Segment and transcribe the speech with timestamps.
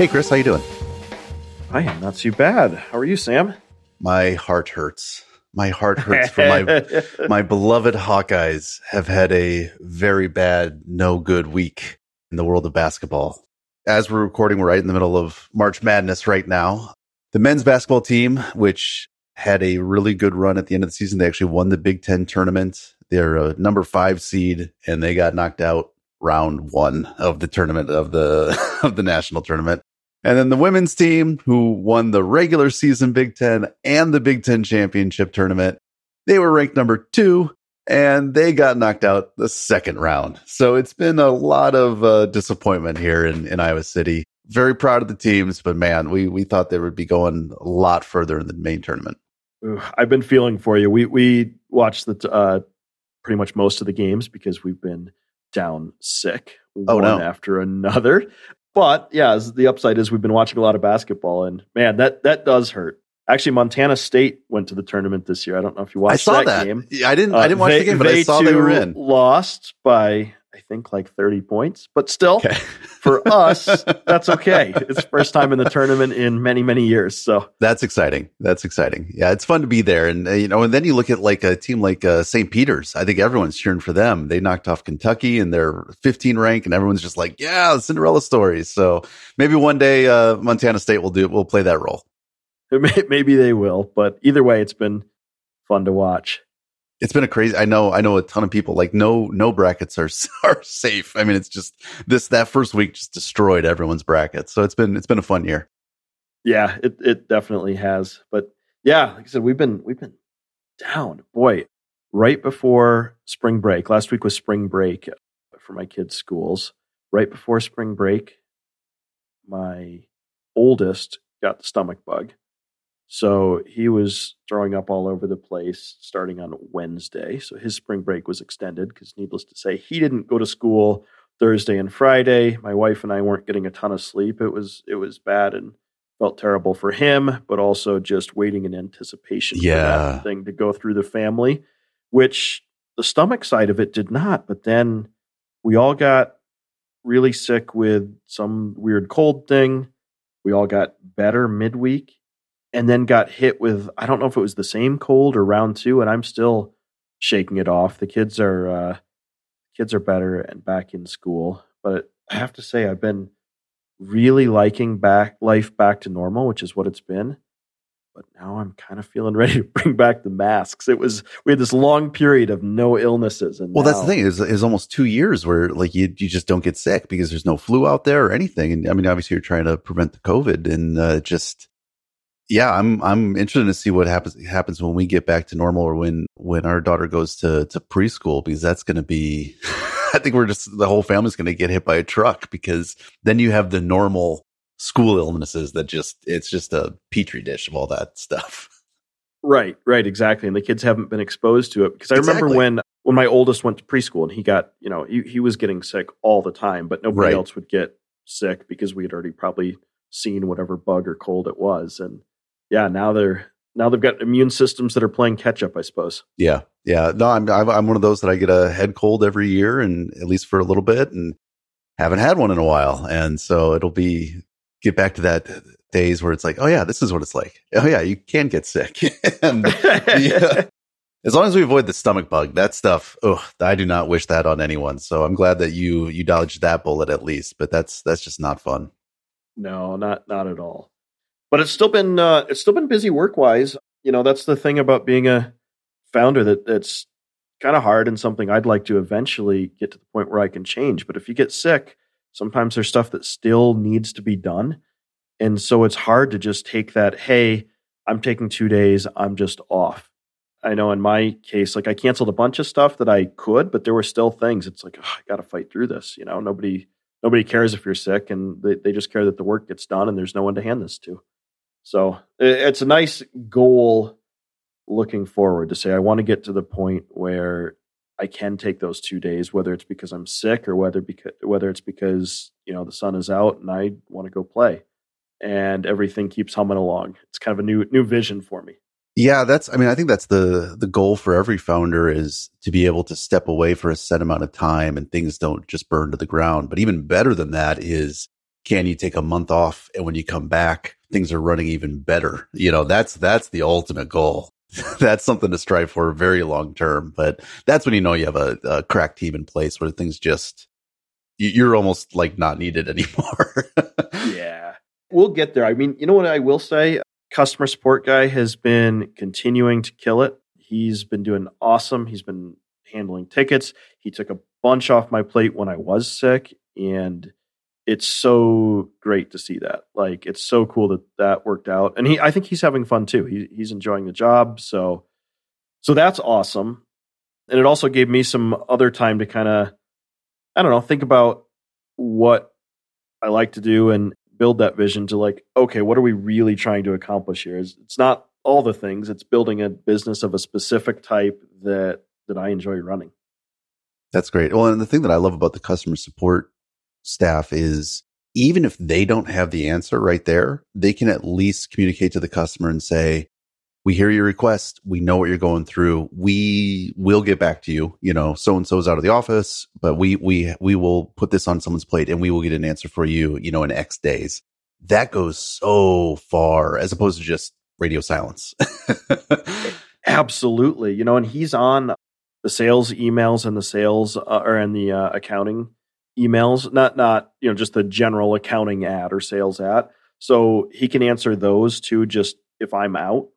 [0.00, 0.62] Hey, Chris, how you doing?
[1.70, 2.72] I am not too bad.
[2.72, 3.52] How are you, Sam?
[4.00, 5.26] My heart hurts.
[5.52, 11.48] My heart hurts for my my beloved Hawkeyes have had a very bad, no good
[11.48, 11.98] week
[12.30, 13.44] in the world of basketball.
[13.86, 16.94] As we're recording, we're right in the middle of March Madness right now.
[17.32, 19.06] The men's basketball team, which
[19.40, 21.78] had a really good run at the end of the season, they actually won the
[21.78, 22.94] Big Ten tournament.
[23.08, 27.90] They're a number five seed, and they got knocked out round one of the tournament
[27.90, 29.82] of the of the national tournament.
[30.22, 34.44] And then the women's team, who won the regular season Big Ten and the Big
[34.44, 35.78] Ten championship tournament,
[36.26, 37.50] they were ranked number two
[37.86, 40.38] and they got knocked out the second round.
[40.44, 44.24] So it's been a lot of uh, disappointment here in, in Iowa City.
[44.46, 47.68] Very proud of the teams, but man, we, we thought they would be going a
[47.68, 49.18] lot further in the main tournament.
[49.96, 50.90] I've been feeling for you.
[50.90, 52.60] We we watched the uh,
[53.22, 55.10] pretty much most of the games because we've been
[55.52, 56.56] down sick
[56.88, 57.20] oh, one no.
[57.20, 58.30] after another.
[58.74, 62.22] But yeah, the upside is we've been watching a lot of basketball, and man, that
[62.22, 63.02] that does hurt.
[63.28, 65.56] Actually, Montana State went to the tournament this year.
[65.58, 66.66] I don't know if you watched I saw that, that.
[66.66, 66.86] game.
[67.04, 67.34] I didn't.
[67.34, 68.94] I didn't watch Uh, the game, but I saw they were in.
[68.94, 72.54] Lost by I think like thirty points, but still, Okay.
[73.00, 73.64] for us,
[74.06, 74.72] that's okay.
[74.76, 77.16] It's first time in the tournament in many many years.
[77.16, 78.28] So That's exciting.
[78.40, 79.10] That's exciting.
[79.14, 81.18] Yeah, it's fun to be there, and uh, you know, and then you look at
[81.20, 82.50] like a team like uh, St.
[82.50, 82.94] Peter's.
[82.94, 84.28] I think everyone's cheering for them.
[84.28, 88.68] They knocked off Kentucky, and they're 15 rank, and everyone's just like, "Yeah, Cinderella stories."
[88.68, 89.02] So
[89.38, 91.26] maybe one day uh, Montana State will do.
[91.28, 92.04] Will play that role.
[92.70, 93.90] maybe they will.
[93.96, 95.04] But either way, it's been
[95.66, 96.40] fun to watch.
[97.00, 97.56] It's been a crazy.
[97.56, 97.92] I know.
[97.92, 100.08] I know a ton of people like no no brackets are
[100.44, 101.16] are safe.
[101.16, 101.74] I mean, it's just
[102.06, 104.52] this that first week just destroyed everyone's brackets.
[104.52, 105.68] So it's been it's been a fun year.
[106.44, 108.20] Yeah, it it definitely has.
[108.30, 108.50] But
[108.84, 110.14] yeah, like I said, we've been we've been
[110.78, 111.22] down.
[111.32, 111.66] Boy,
[112.12, 113.90] right before spring break.
[113.90, 115.08] Last week was spring break
[115.58, 116.72] for my kids' schools.
[117.12, 118.36] Right before spring break,
[119.46, 120.00] my
[120.54, 122.32] oldest got the stomach bug.
[123.12, 127.40] So he was throwing up all over the place starting on Wednesday.
[127.40, 131.04] So his spring break was extended because, needless to say, he didn't go to school
[131.40, 132.56] Thursday and Friday.
[132.62, 134.40] My wife and I weren't getting a ton of sleep.
[134.40, 135.72] It was it was bad and
[136.20, 139.82] felt terrible for him, but also just waiting in anticipation for Yeah.
[140.12, 141.64] that thing to go through the family,
[142.10, 142.62] which
[142.96, 144.46] the stomach side of it did not.
[144.46, 145.08] But then
[145.64, 146.36] we all got
[147.02, 149.88] really sick with some weird cold thing.
[150.44, 152.12] We all got better midweek
[152.72, 155.44] and then got hit with I don't know if it was the same cold or
[155.44, 156.74] round two, and I'm still
[157.18, 157.98] shaking it off.
[157.98, 158.98] The kids are uh,
[159.76, 163.30] kids are better and back in school, but I have to say I've been
[163.98, 167.36] really liking back life back to normal, which is what it's been.
[168.14, 170.88] But now I'm kind of feeling ready to bring back the masks.
[170.88, 174.20] It was we had this long period of no illnesses, and Well, that's the thing
[174.20, 177.46] is is almost two years where like you you just don't get sick because there's
[177.46, 178.72] no flu out there or anything.
[178.72, 181.69] And I mean, obviously you're trying to prevent the COVID and uh, just
[182.50, 185.84] yeah, I'm I'm interested to see what happens happens when we get back to normal
[185.84, 189.54] or when when our daughter goes to to preschool because that's going to be.
[190.12, 192.96] I think we're just the whole family's going to get hit by a truck because
[193.22, 194.42] then you have the normal
[194.76, 198.82] school illnesses that just it's just a petri dish of all that stuff.
[199.42, 200.48] Right, right, exactly.
[200.48, 203.62] And the kids haven't been exposed to it because I remember when when my oldest
[203.62, 206.52] went to preschool and he got, you know, he, he was getting sick all the
[206.52, 207.34] time, but nobody Right.
[207.34, 207.94] else would get
[208.24, 209.76] sick because we had already probably
[210.10, 212.00] seen whatever bug or cold it was.
[212.00, 212.20] And
[212.70, 216.24] yeah, now they're now they've got immune systems that are playing catch up, I suppose.
[216.36, 217.12] Yeah, yeah.
[217.14, 219.80] No, I'm I'm I'm one of those that I get a head cold every year,
[219.80, 221.34] and at least for a little bit, and
[221.98, 224.42] haven't had one in a while, and so it'll be
[224.82, 225.48] get back to that
[225.92, 227.60] days where it's like, oh yeah, this is what it's like.
[227.74, 228.98] Oh yeah, you can get sick,
[229.42, 229.64] and
[230.18, 230.64] yeah,
[231.24, 233.16] as long as we avoid the stomach bug, that stuff.
[233.22, 234.98] Oh, I do not wish that on anyone.
[234.98, 238.40] So I'm glad that you you dodged that bullet at least, but that's that's just
[238.40, 238.90] not fun.
[239.56, 240.90] No, not not at all.
[241.50, 243.76] But it's still been uh, it's still been busy work wise.
[244.02, 245.52] You know, that's the thing about being a
[246.12, 247.06] founder that that's
[247.60, 250.48] kind of hard and something I'd like to eventually get to the point where I
[250.48, 251.06] can change.
[251.06, 251.96] But if you get sick,
[252.32, 254.80] sometimes there's stuff that still needs to be done.
[255.38, 257.66] And so it's hard to just take that, hey,
[258.06, 260.10] I'm taking two days, I'm just off.
[260.62, 263.70] I know in my case, like I canceled a bunch of stuff that I could,
[263.70, 264.66] but there were still things.
[264.66, 266.16] It's like, "Ugh, I got to fight through this.
[266.18, 266.86] You know, nobody
[267.22, 270.08] nobody cares if you're sick and they, they just care that the work gets done
[270.08, 271.22] and there's no one to hand this to.
[271.82, 274.18] So it's a nice goal
[274.86, 277.76] looking forward to say, I want to get to the point where
[278.18, 281.70] I can take those two days, whether it's because I'm sick or whether because whether
[281.70, 284.82] it's because you know the sun is out and I want to go play,
[285.40, 287.16] and everything keeps humming along.
[287.30, 288.74] It's kind of a new new vision for me.
[289.16, 292.70] Yeah, that's I mean, I think that's the the goal for every founder is to
[292.70, 295.88] be able to step away for a set amount of time and things don't just
[295.88, 296.68] burn to the ground.
[296.68, 298.28] But even better than that is
[298.64, 302.00] can you take a month off and when you come back, things are running even
[302.00, 302.48] better?
[302.52, 304.50] You know, that's that's the ultimate goal.
[305.00, 307.12] that's something to strive for very long term.
[307.16, 310.18] But that's when you know you have a, a crack team in place where things
[310.18, 310.68] just
[311.38, 313.66] you're almost like not needed anymore.
[314.34, 314.74] yeah.
[315.10, 315.64] We'll get there.
[315.64, 317.00] I mean, you know what I will say?
[317.30, 320.36] customer support guy has been continuing to kill it.
[320.56, 322.06] He's been doing awesome.
[322.06, 322.56] He's been
[322.92, 323.72] handling tickets.
[323.98, 327.32] He took a bunch off my plate when I was sick, and
[327.90, 329.80] it's so great to see that.
[329.96, 331.94] Like, it's so cool that that worked out.
[331.96, 333.24] And he, I think he's having fun too.
[333.24, 334.60] He, he's enjoying the job.
[334.60, 335.06] So,
[335.80, 336.84] so that's awesome.
[337.48, 339.72] And it also gave me some other time to kind of,
[340.54, 341.46] I don't know, think about
[341.96, 342.52] what
[343.20, 346.54] I like to do and build that vision to like, okay, what are we really
[346.54, 347.56] trying to accomplish here?
[347.56, 349.08] It's not all the things.
[349.08, 353.10] It's building a business of a specific type that that I enjoy running.
[354.12, 354.54] That's great.
[354.54, 356.52] Well, and the thing that I love about the customer support
[357.02, 358.02] staff is
[358.34, 362.20] even if they don't have the answer right there, they can at least communicate to
[362.20, 363.28] the customer and say,
[363.84, 364.80] we hear your request.
[364.84, 366.10] We know what you're going through.
[366.16, 367.96] We will get back to you.
[368.00, 371.30] You know, so and so's out of the office, but we, we, we will put
[371.30, 373.70] this on someone's plate and we will get an answer for you, you know, in
[373.72, 374.42] X days.
[374.86, 378.54] That goes so far as opposed to just radio silence.
[380.06, 380.94] Absolutely.
[380.94, 381.94] You know, and he's on
[382.42, 385.68] the sales emails and the sales uh, or in the uh, accounting
[386.18, 389.88] emails, not, not, you know, just the general accounting ad or sales ad.
[390.18, 393.28] So he can answer those too, just if I'm out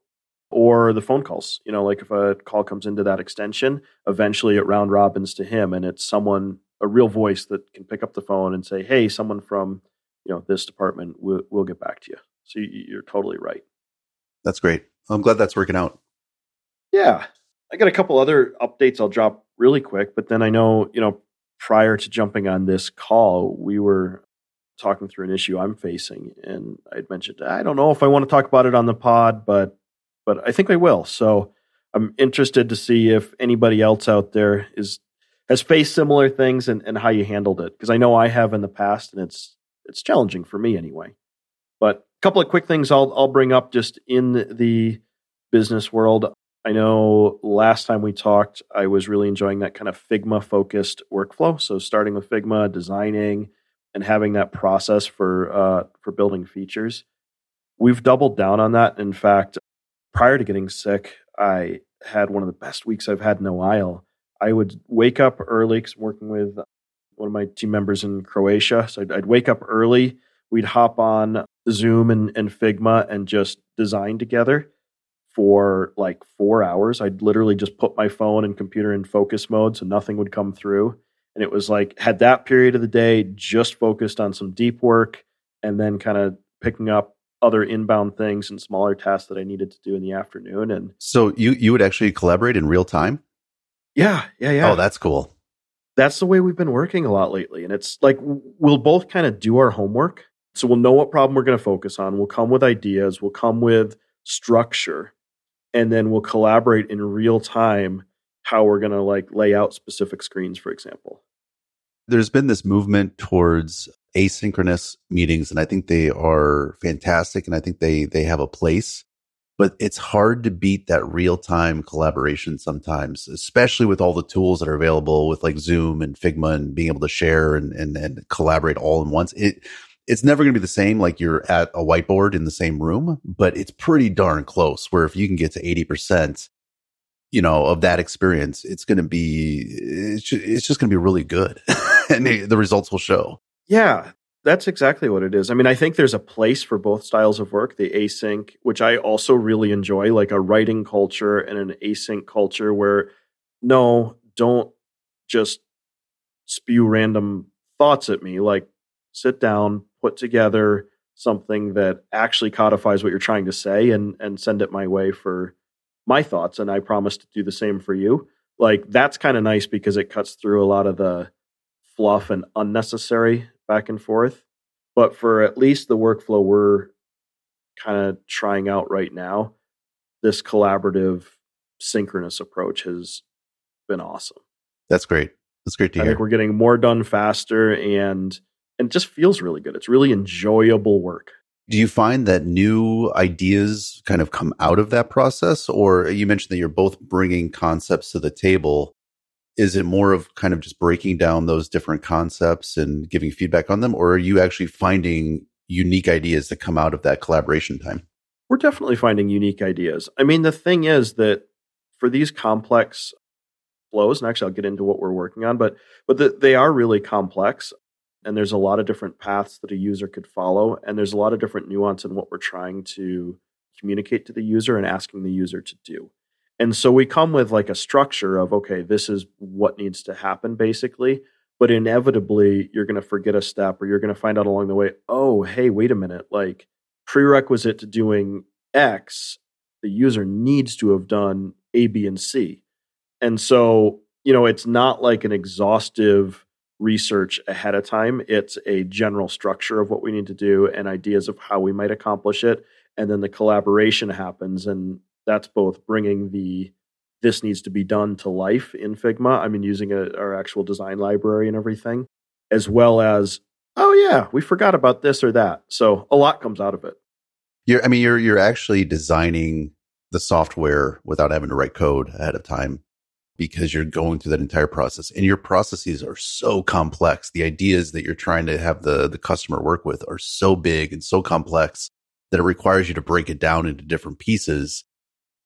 [0.49, 1.61] or the phone calls.
[1.65, 5.43] You know, like if a call comes into that extension, eventually it round robins to
[5.43, 8.83] him and it's someone, a real voice that can pick up the phone and say,
[8.83, 9.81] hey, someone from,
[10.25, 12.17] you know, this department, we'll, we'll get back to you.
[12.43, 13.63] So you're totally right.
[14.43, 14.83] That's great.
[15.09, 15.99] I'm glad that's working out.
[16.91, 17.25] Yeah.
[17.71, 21.01] I got a couple other updates I'll drop really quick, but then I know, you
[21.01, 21.21] know,
[21.63, 24.21] prior to jumping on this call, we were
[24.77, 26.35] talking through an issue I'm facing.
[26.43, 28.93] And I'd mentioned, I don't know if I want to talk about it on the
[28.93, 29.77] pod, but
[30.25, 31.05] but I think I will.
[31.05, 31.53] So
[31.93, 34.99] I'm interested to see if anybody else out there is
[35.47, 37.71] has faced similar things and, and how you handled it.
[37.71, 39.55] Because I know I have in the past and it's
[39.85, 41.15] it's challenging for me anyway.
[41.79, 44.99] But a couple of quick things I'll I'll bring up just in the
[45.49, 46.25] business world.
[46.65, 51.01] I know last time we talked, I was really enjoying that kind of Figma focused
[51.11, 51.59] workflow.
[51.59, 53.49] So starting with Figma, designing,
[53.93, 57.03] and having that process for uh, for building features.
[57.77, 58.97] We've doubled down on that.
[58.97, 59.57] In fact,
[60.13, 63.53] prior to getting sick, I had one of the best weeks I've had in a
[63.53, 64.05] while.
[64.39, 66.57] I would wake up early because I'm working with
[67.15, 68.87] one of my team members in Croatia.
[68.87, 70.17] So I'd, I'd, wake up early.
[70.49, 74.69] We'd hop on Zoom and, and Figma and just design together
[75.33, 77.01] for like four hours.
[77.01, 80.53] I'd literally just put my phone and computer in focus mode so nothing would come
[80.53, 80.97] through.
[81.35, 84.81] And it was like, had that period of the day just focused on some deep
[84.83, 85.25] work
[85.63, 89.71] and then kind of picking up other inbound things and smaller tasks that I needed
[89.71, 90.71] to do in the afternoon.
[90.71, 93.21] And so you you would actually collaborate in real time.
[93.95, 94.71] Yeah, yeah, yeah.
[94.71, 95.35] Oh, that's cool.
[95.95, 99.27] That's the way we've been working a lot lately, and it's like we'll both kind
[99.27, 100.25] of do our homework.
[100.55, 102.17] So we'll know what problem we're going to focus on.
[102.17, 103.21] We'll come with ideas.
[103.21, 105.12] We'll come with structure,
[105.73, 108.03] and then we'll collaborate in real time
[108.43, 111.23] how we're going to like lay out specific screens, for example.
[112.07, 117.59] There's been this movement towards asynchronous meetings and I think they are fantastic and I
[117.59, 119.05] think they they have a place
[119.57, 124.59] but it's hard to beat that real time collaboration sometimes, especially with all the tools
[124.59, 127.95] that are available with like Zoom and Figma and being able to share and, and,
[127.95, 129.31] and collaborate all in once.
[129.33, 129.65] It,
[130.07, 132.81] it's never going to be the same like you're at a whiteboard in the same
[132.81, 136.49] room, but it's pretty darn close where if you can get to 80%,
[137.31, 140.93] you know, of that experience, it's going to be, it's just, it's just going to
[140.93, 141.61] be really good
[142.09, 143.41] and the results will show.
[143.67, 144.11] Yeah,
[144.43, 145.49] that's exactly what it is.
[145.49, 148.81] I mean, I think there's a place for both styles of work, the async, which
[148.81, 153.09] I also really enjoy, like a writing culture and an async culture where
[153.61, 154.71] no, don't
[155.29, 155.61] just
[156.45, 157.47] spew random
[157.79, 158.41] thoughts at me.
[158.41, 158.67] Like
[159.13, 164.39] sit down, put together something that actually codifies what you're trying to say and and
[164.39, 165.55] send it my way for
[166.05, 168.27] my thoughts and I promise to do the same for you.
[168.59, 171.31] Like that's kind of nice because it cuts through a lot of the
[171.95, 174.43] fluff and unnecessary back and forth.
[174.95, 176.87] But for at least the workflow we're
[177.81, 179.53] kind of trying out right now,
[180.21, 181.25] this collaborative
[181.79, 183.21] synchronous approach has
[183.87, 184.37] been awesome.
[184.89, 185.31] That's great.
[185.65, 186.11] That's great to I hear.
[186.11, 188.39] think we're getting more done faster and
[188.79, 189.75] and just feels really good.
[189.75, 191.31] It's really enjoyable work.
[191.69, 195.69] Do you find that new ideas kind of come out of that process?
[195.69, 198.95] Or you mentioned that you're both bringing concepts to the table.
[199.55, 203.69] Is it more of kind of just breaking down those different concepts and giving feedback
[203.69, 203.95] on them?
[203.95, 208.05] Or are you actually finding unique ideas that come out of that collaboration time?
[208.49, 210.09] We're definitely finding unique ideas.
[210.17, 211.43] I mean, the thing is that
[211.97, 213.13] for these complex
[213.89, 215.75] flows, and actually I'll get into what we're working on, but
[216.07, 217.71] but the, they are really complex
[218.25, 221.17] and there's a lot of different paths that a user could follow and there's a
[221.17, 223.37] lot of different nuance in what we're trying to
[223.79, 226.09] communicate to the user and asking the user to do.
[226.59, 230.13] And so we come with like a structure of okay this is what needs to
[230.13, 231.21] happen basically
[231.59, 234.67] but inevitably you're going to forget a step or you're going to find out along
[234.67, 236.67] the way oh hey wait a minute like
[237.05, 239.39] prerequisite to doing x
[239.83, 242.63] the user needs to have done a b and c.
[243.21, 246.45] And so you know it's not like an exhaustive
[246.83, 248.21] research ahead of time.
[248.27, 251.71] It's a general structure of what we need to do and ideas of how we
[251.71, 252.65] might accomplish it.
[252.97, 254.67] And then the collaboration happens.
[254.67, 256.71] And that's both bringing the
[257.21, 259.39] this needs to be done to life in Figma.
[259.39, 262.05] I mean, using a, our actual design library and everything,
[262.51, 263.39] as well as,
[263.77, 265.63] oh, yeah, we forgot about this or that.
[265.69, 266.95] So a lot comes out of it.
[267.65, 269.71] You're, I mean, you're, you're actually designing
[270.11, 272.83] the software without having to write code ahead of time
[273.37, 277.31] because you're going through that entire process and your processes are so complex.
[277.31, 280.93] The ideas that you're trying to have the, the customer work with are so big
[280.93, 281.89] and so complex
[282.31, 284.83] that it requires you to break it down into different pieces.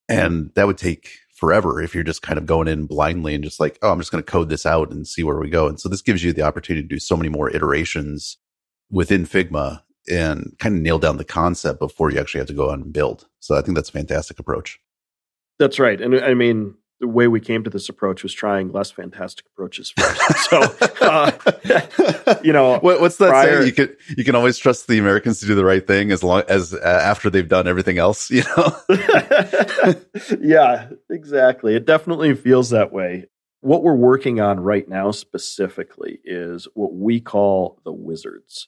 [0.09, 3.59] And that would take forever if you're just kind of going in blindly and just
[3.59, 5.67] like, oh, I'm just going to code this out and see where we go.
[5.67, 8.37] And so this gives you the opportunity to do so many more iterations
[8.89, 12.69] within Figma and kind of nail down the concept before you actually have to go
[12.69, 13.27] on and build.
[13.39, 14.79] So I think that's a fantastic approach.
[15.59, 15.99] That's right.
[15.99, 19.93] And I mean, the way we came to this approach was trying less fantastic approaches
[19.95, 20.49] first.
[20.49, 20.61] so,
[21.01, 23.67] uh, you know, what, what's that prior, saying?
[23.67, 26.43] You can you can always trust the Americans to do the right thing as long
[26.47, 28.31] as uh, after they've done everything else.
[28.31, 28.75] You know.
[30.41, 31.75] yeah, exactly.
[31.75, 33.25] It definitely feels that way.
[33.61, 38.67] What we're working on right now specifically is what we call the wizards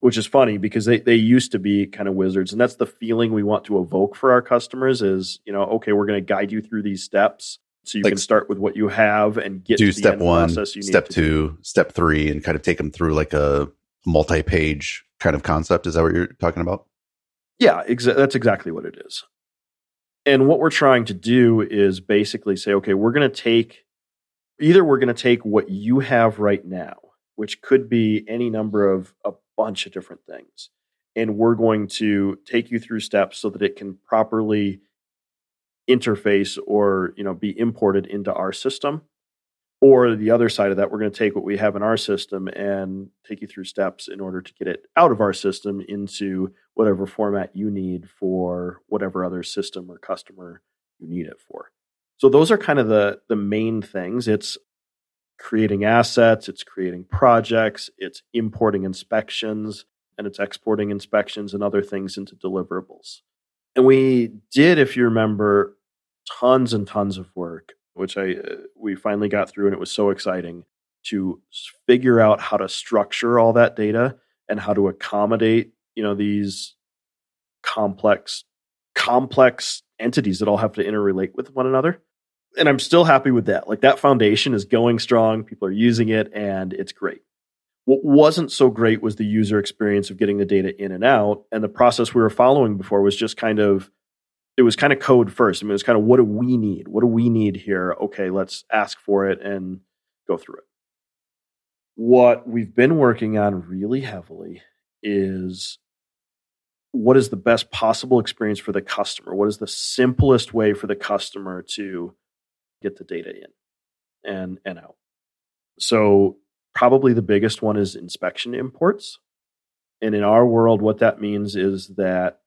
[0.00, 2.86] which is funny because they, they used to be kind of wizards and that's the
[2.86, 6.24] feeling we want to evoke for our customers is you know okay we're going to
[6.24, 9.64] guide you through these steps so you like, can start with what you have and
[9.64, 11.58] get do step one step two do.
[11.62, 13.68] step three and kind of take them through like a
[14.06, 15.86] multi-page kind of concept.
[15.86, 16.86] Is that what you're talking about?
[17.58, 19.24] Yeah exa- that's exactly what it is.
[20.26, 23.86] And what we're trying to do is basically say okay we're going to take
[24.60, 26.96] either we're going to take what you have right now
[27.36, 30.70] which could be any number of a bunch of different things.
[31.14, 34.80] And we're going to take you through steps so that it can properly
[35.90, 39.02] interface or you know be imported into our system
[39.80, 41.96] or the other side of that we're going to take what we have in our
[41.96, 45.80] system and take you through steps in order to get it out of our system
[45.88, 50.60] into whatever format you need for whatever other system or customer
[50.98, 51.70] you need it for
[52.18, 54.58] so those are kind of the the main things it's
[55.38, 59.84] creating assets, it's creating projects, it's importing inspections,
[60.16, 63.20] and it's exporting inspections and other things into deliverables.
[63.76, 65.76] And we did, if you remember,
[66.40, 69.92] tons and tons of work, which I uh, we finally got through, and it was
[69.92, 70.64] so exciting
[71.04, 71.40] to
[71.86, 74.16] figure out how to structure all that data
[74.48, 76.74] and how to accommodate, you know, these
[77.62, 78.44] complex
[78.94, 82.02] complex entities that all have to interrelate with one another
[82.56, 83.68] and I'm still happy with that.
[83.68, 85.44] Like that foundation is going strong.
[85.44, 87.22] People are using it and it's great.
[87.84, 91.44] What wasn't so great was the user experience of getting the data in and out.
[91.50, 93.90] And the process we were following before was just kind of,
[94.56, 95.62] it was kind of code first.
[95.62, 96.88] I mean, it was kind of what do we need?
[96.88, 97.96] What do we need here?
[98.00, 99.80] Okay, let's ask for it and
[100.26, 100.64] go through it.
[101.94, 104.62] What we've been working on really heavily
[105.02, 105.78] is
[106.92, 109.34] what is the best possible experience for the customer?
[109.34, 112.14] What is the simplest way for the customer to
[112.82, 114.96] get the data in and and out.
[115.78, 116.36] So
[116.74, 119.18] probably the biggest one is inspection imports.
[120.00, 122.40] And in our world, what that means is that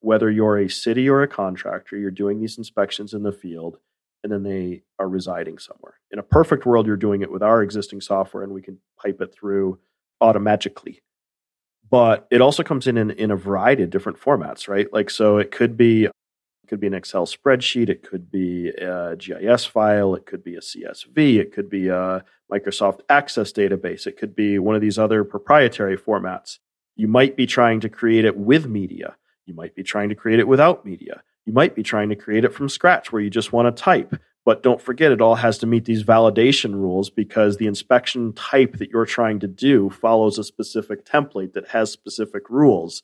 [0.00, 3.78] whether you're a city or a contractor, you're doing these inspections in the field
[4.22, 5.94] and then they are residing somewhere.
[6.10, 9.20] In a perfect world, you're doing it with our existing software and we can pipe
[9.20, 9.78] it through
[10.20, 11.02] automatically.
[11.90, 14.90] But it also comes in, in in a variety of different formats, right?
[14.90, 16.08] Like, so it could be
[16.64, 17.90] it could be an Excel spreadsheet.
[17.90, 20.14] It could be a GIS file.
[20.14, 21.38] It could be a CSV.
[21.38, 24.06] It could be a Microsoft Access database.
[24.06, 26.60] It could be one of these other proprietary formats.
[26.96, 29.16] You might be trying to create it with media.
[29.44, 31.22] You might be trying to create it without media.
[31.44, 34.14] You might be trying to create it from scratch where you just want to type.
[34.46, 38.78] But don't forget, it all has to meet these validation rules because the inspection type
[38.78, 43.02] that you're trying to do follows a specific template that has specific rules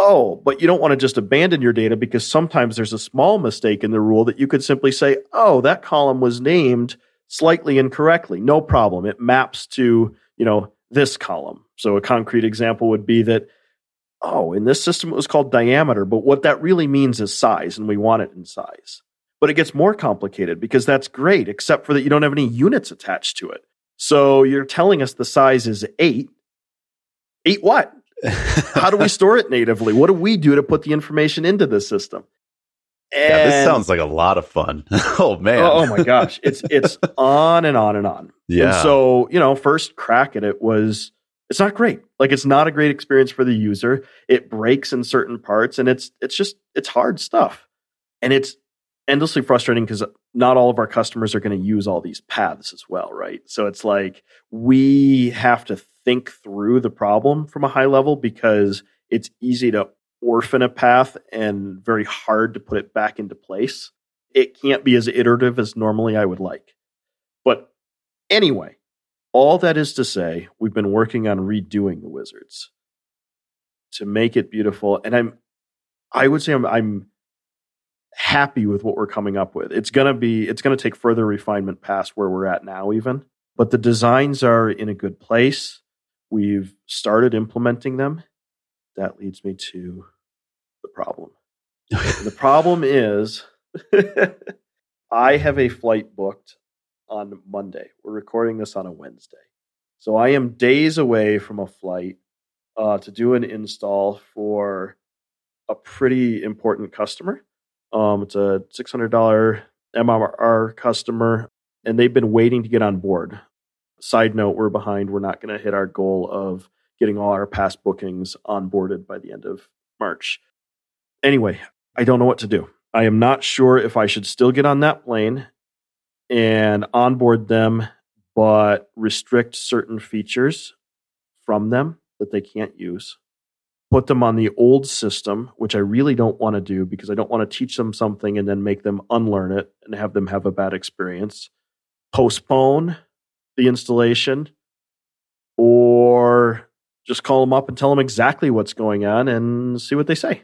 [0.00, 3.38] Oh, but you don't want to just abandon your data because sometimes there's a small
[3.38, 7.78] mistake in the rule that you could simply say, oh, that column was named slightly
[7.78, 8.40] incorrectly.
[8.40, 9.06] No problem.
[9.06, 11.64] It maps to, you know, this column.
[11.76, 13.48] So a concrete example would be that,
[14.22, 17.76] oh, in this system it was called diameter, but what that really means is size,
[17.76, 19.02] and we want it in size.
[19.40, 22.46] But it gets more complicated because that's great, except for that you don't have any
[22.46, 23.62] units attached to it.
[23.96, 26.30] So you're telling us the size is eight.
[27.44, 27.92] Eight what?
[28.74, 29.92] How do we store it natively?
[29.92, 32.24] What do we do to put the information into the system?
[33.12, 34.84] And, yeah, this sounds like a lot of fun.
[34.90, 35.60] oh man.
[35.60, 36.38] Oh, oh, my gosh.
[36.42, 38.32] It's it's on and on and on.
[38.48, 38.66] Yeah.
[38.66, 41.12] And so, you know, first crack at it was
[41.48, 42.00] it's not great.
[42.18, 44.04] Like it's not a great experience for the user.
[44.28, 47.66] It breaks in certain parts and it's it's just it's hard stuff.
[48.20, 48.56] And it's
[49.08, 52.72] endlessly frustrating because not all of our customers are going to use all these paths
[52.72, 53.40] as well, right?
[53.46, 58.82] So it's like we have to think through the problem from a high level because
[59.10, 59.88] it's easy to
[60.20, 63.90] orphan a path and very hard to put it back into place.
[64.34, 66.74] It can't be as iterative as normally I would like.
[67.44, 67.72] But
[68.28, 68.76] anyway,
[69.32, 72.70] all that is to say, we've been working on redoing the wizards
[73.92, 75.00] to make it beautiful.
[75.02, 75.38] And I'm,
[76.12, 77.06] I would say I'm, I'm
[78.14, 79.72] happy with what we're coming up with.
[79.72, 83.24] It's gonna be, it's gonna take further refinement past where we're at now, even.
[83.56, 85.80] But the designs are in a good place.
[86.30, 88.22] We've started implementing them
[88.98, 90.04] that leads me to
[90.82, 91.30] the problem.
[91.90, 93.44] the problem is
[95.10, 96.56] I have a flight booked
[97.08, 97.90] on Monday.
[98.02, 99.36] We're recording this on a Wednesday.
[99.98, 102.18] So I am days away from a flight
[102.76, 104.96] uh, to do an install for
[105.68, 107.42] a pretty important customer.
[107.92, 109.62] Um, it's a $600
[109.96, 111.50] MRR customer,
[111.84, 113.40] and they've been waiting to get on board.
[114.00, 115.10] Side note, we're behind.
[115.10, 119.18] We're not going to hit our goal of getting all our past bookings onboarded by
[119.18, 119.68] the end of
[119.98, 120.40] March.
[121.22, 121.60] Anyway,
[121.96, 122.68] I don't know what to do.
[122.94, 125.46] I am not sure if I should still get on that plane
[126.30, 127.86] and onboard them,
[128.34, 130.74] but restrict certain features
[131.44, 133.18] from them that they can't use.
[133.90, 137.14] Put them on the old system, which I really don't want to do because I
[137.14, 140.26] don't want to teach them something and then make them unlearn it and have them
[140.26, 141.48] have a bad experience.
[142.12, 142.96] Postpone
[143.56, 144.50] the installation
[145.56, 146.68] or
[147.06, 150.14] just call them up and tell them exactly what's going on and see what they
[150.14, 150.42] say.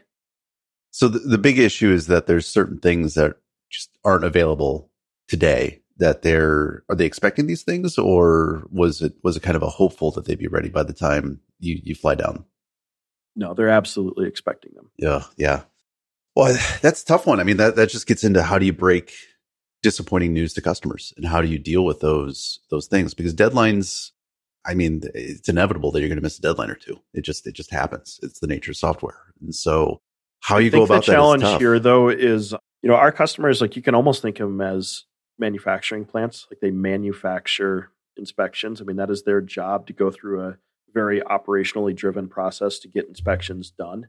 [0.89, 3.35] So the, the big issue is that there's certain things that
[3.69, 4.89] just aren't available
[5.27, 9.63] today that they're are they expecting these things or was it was it kind of
[9.63, 12.45] a hopeful that they'd be ready by the time you you fly down
[13.35, 15.63] no they're absolutely expecting them yeah yeah
[16.35, 18.73] well that's a tough one i mean that that just gets into how do you
[18.73, 19.13] break
[19.83, 24.11] disappointing news to customers and how do you deal with those those things because deadlines
[24.65, 26.99] I mean, it's inevitable that you're going to miss a deadline or two.
[27.13, 28.19] It just it just happens.
[28.23, 29.19] It's the nature of software.
[29.41, 30.01] And so,
[30.39, 33.81] how you go about the challenge here, though, is you know our customers like you
[33.81, 35.05] can almost think of them as
[35.37, 36.47] manufacturing plants.
[36.49, 38.81] Like they manufacture inspections.
[38.81, 40.57] I mean, that is their job to go through a
[40.95, 44.07] very operationally driven process to get inspections done.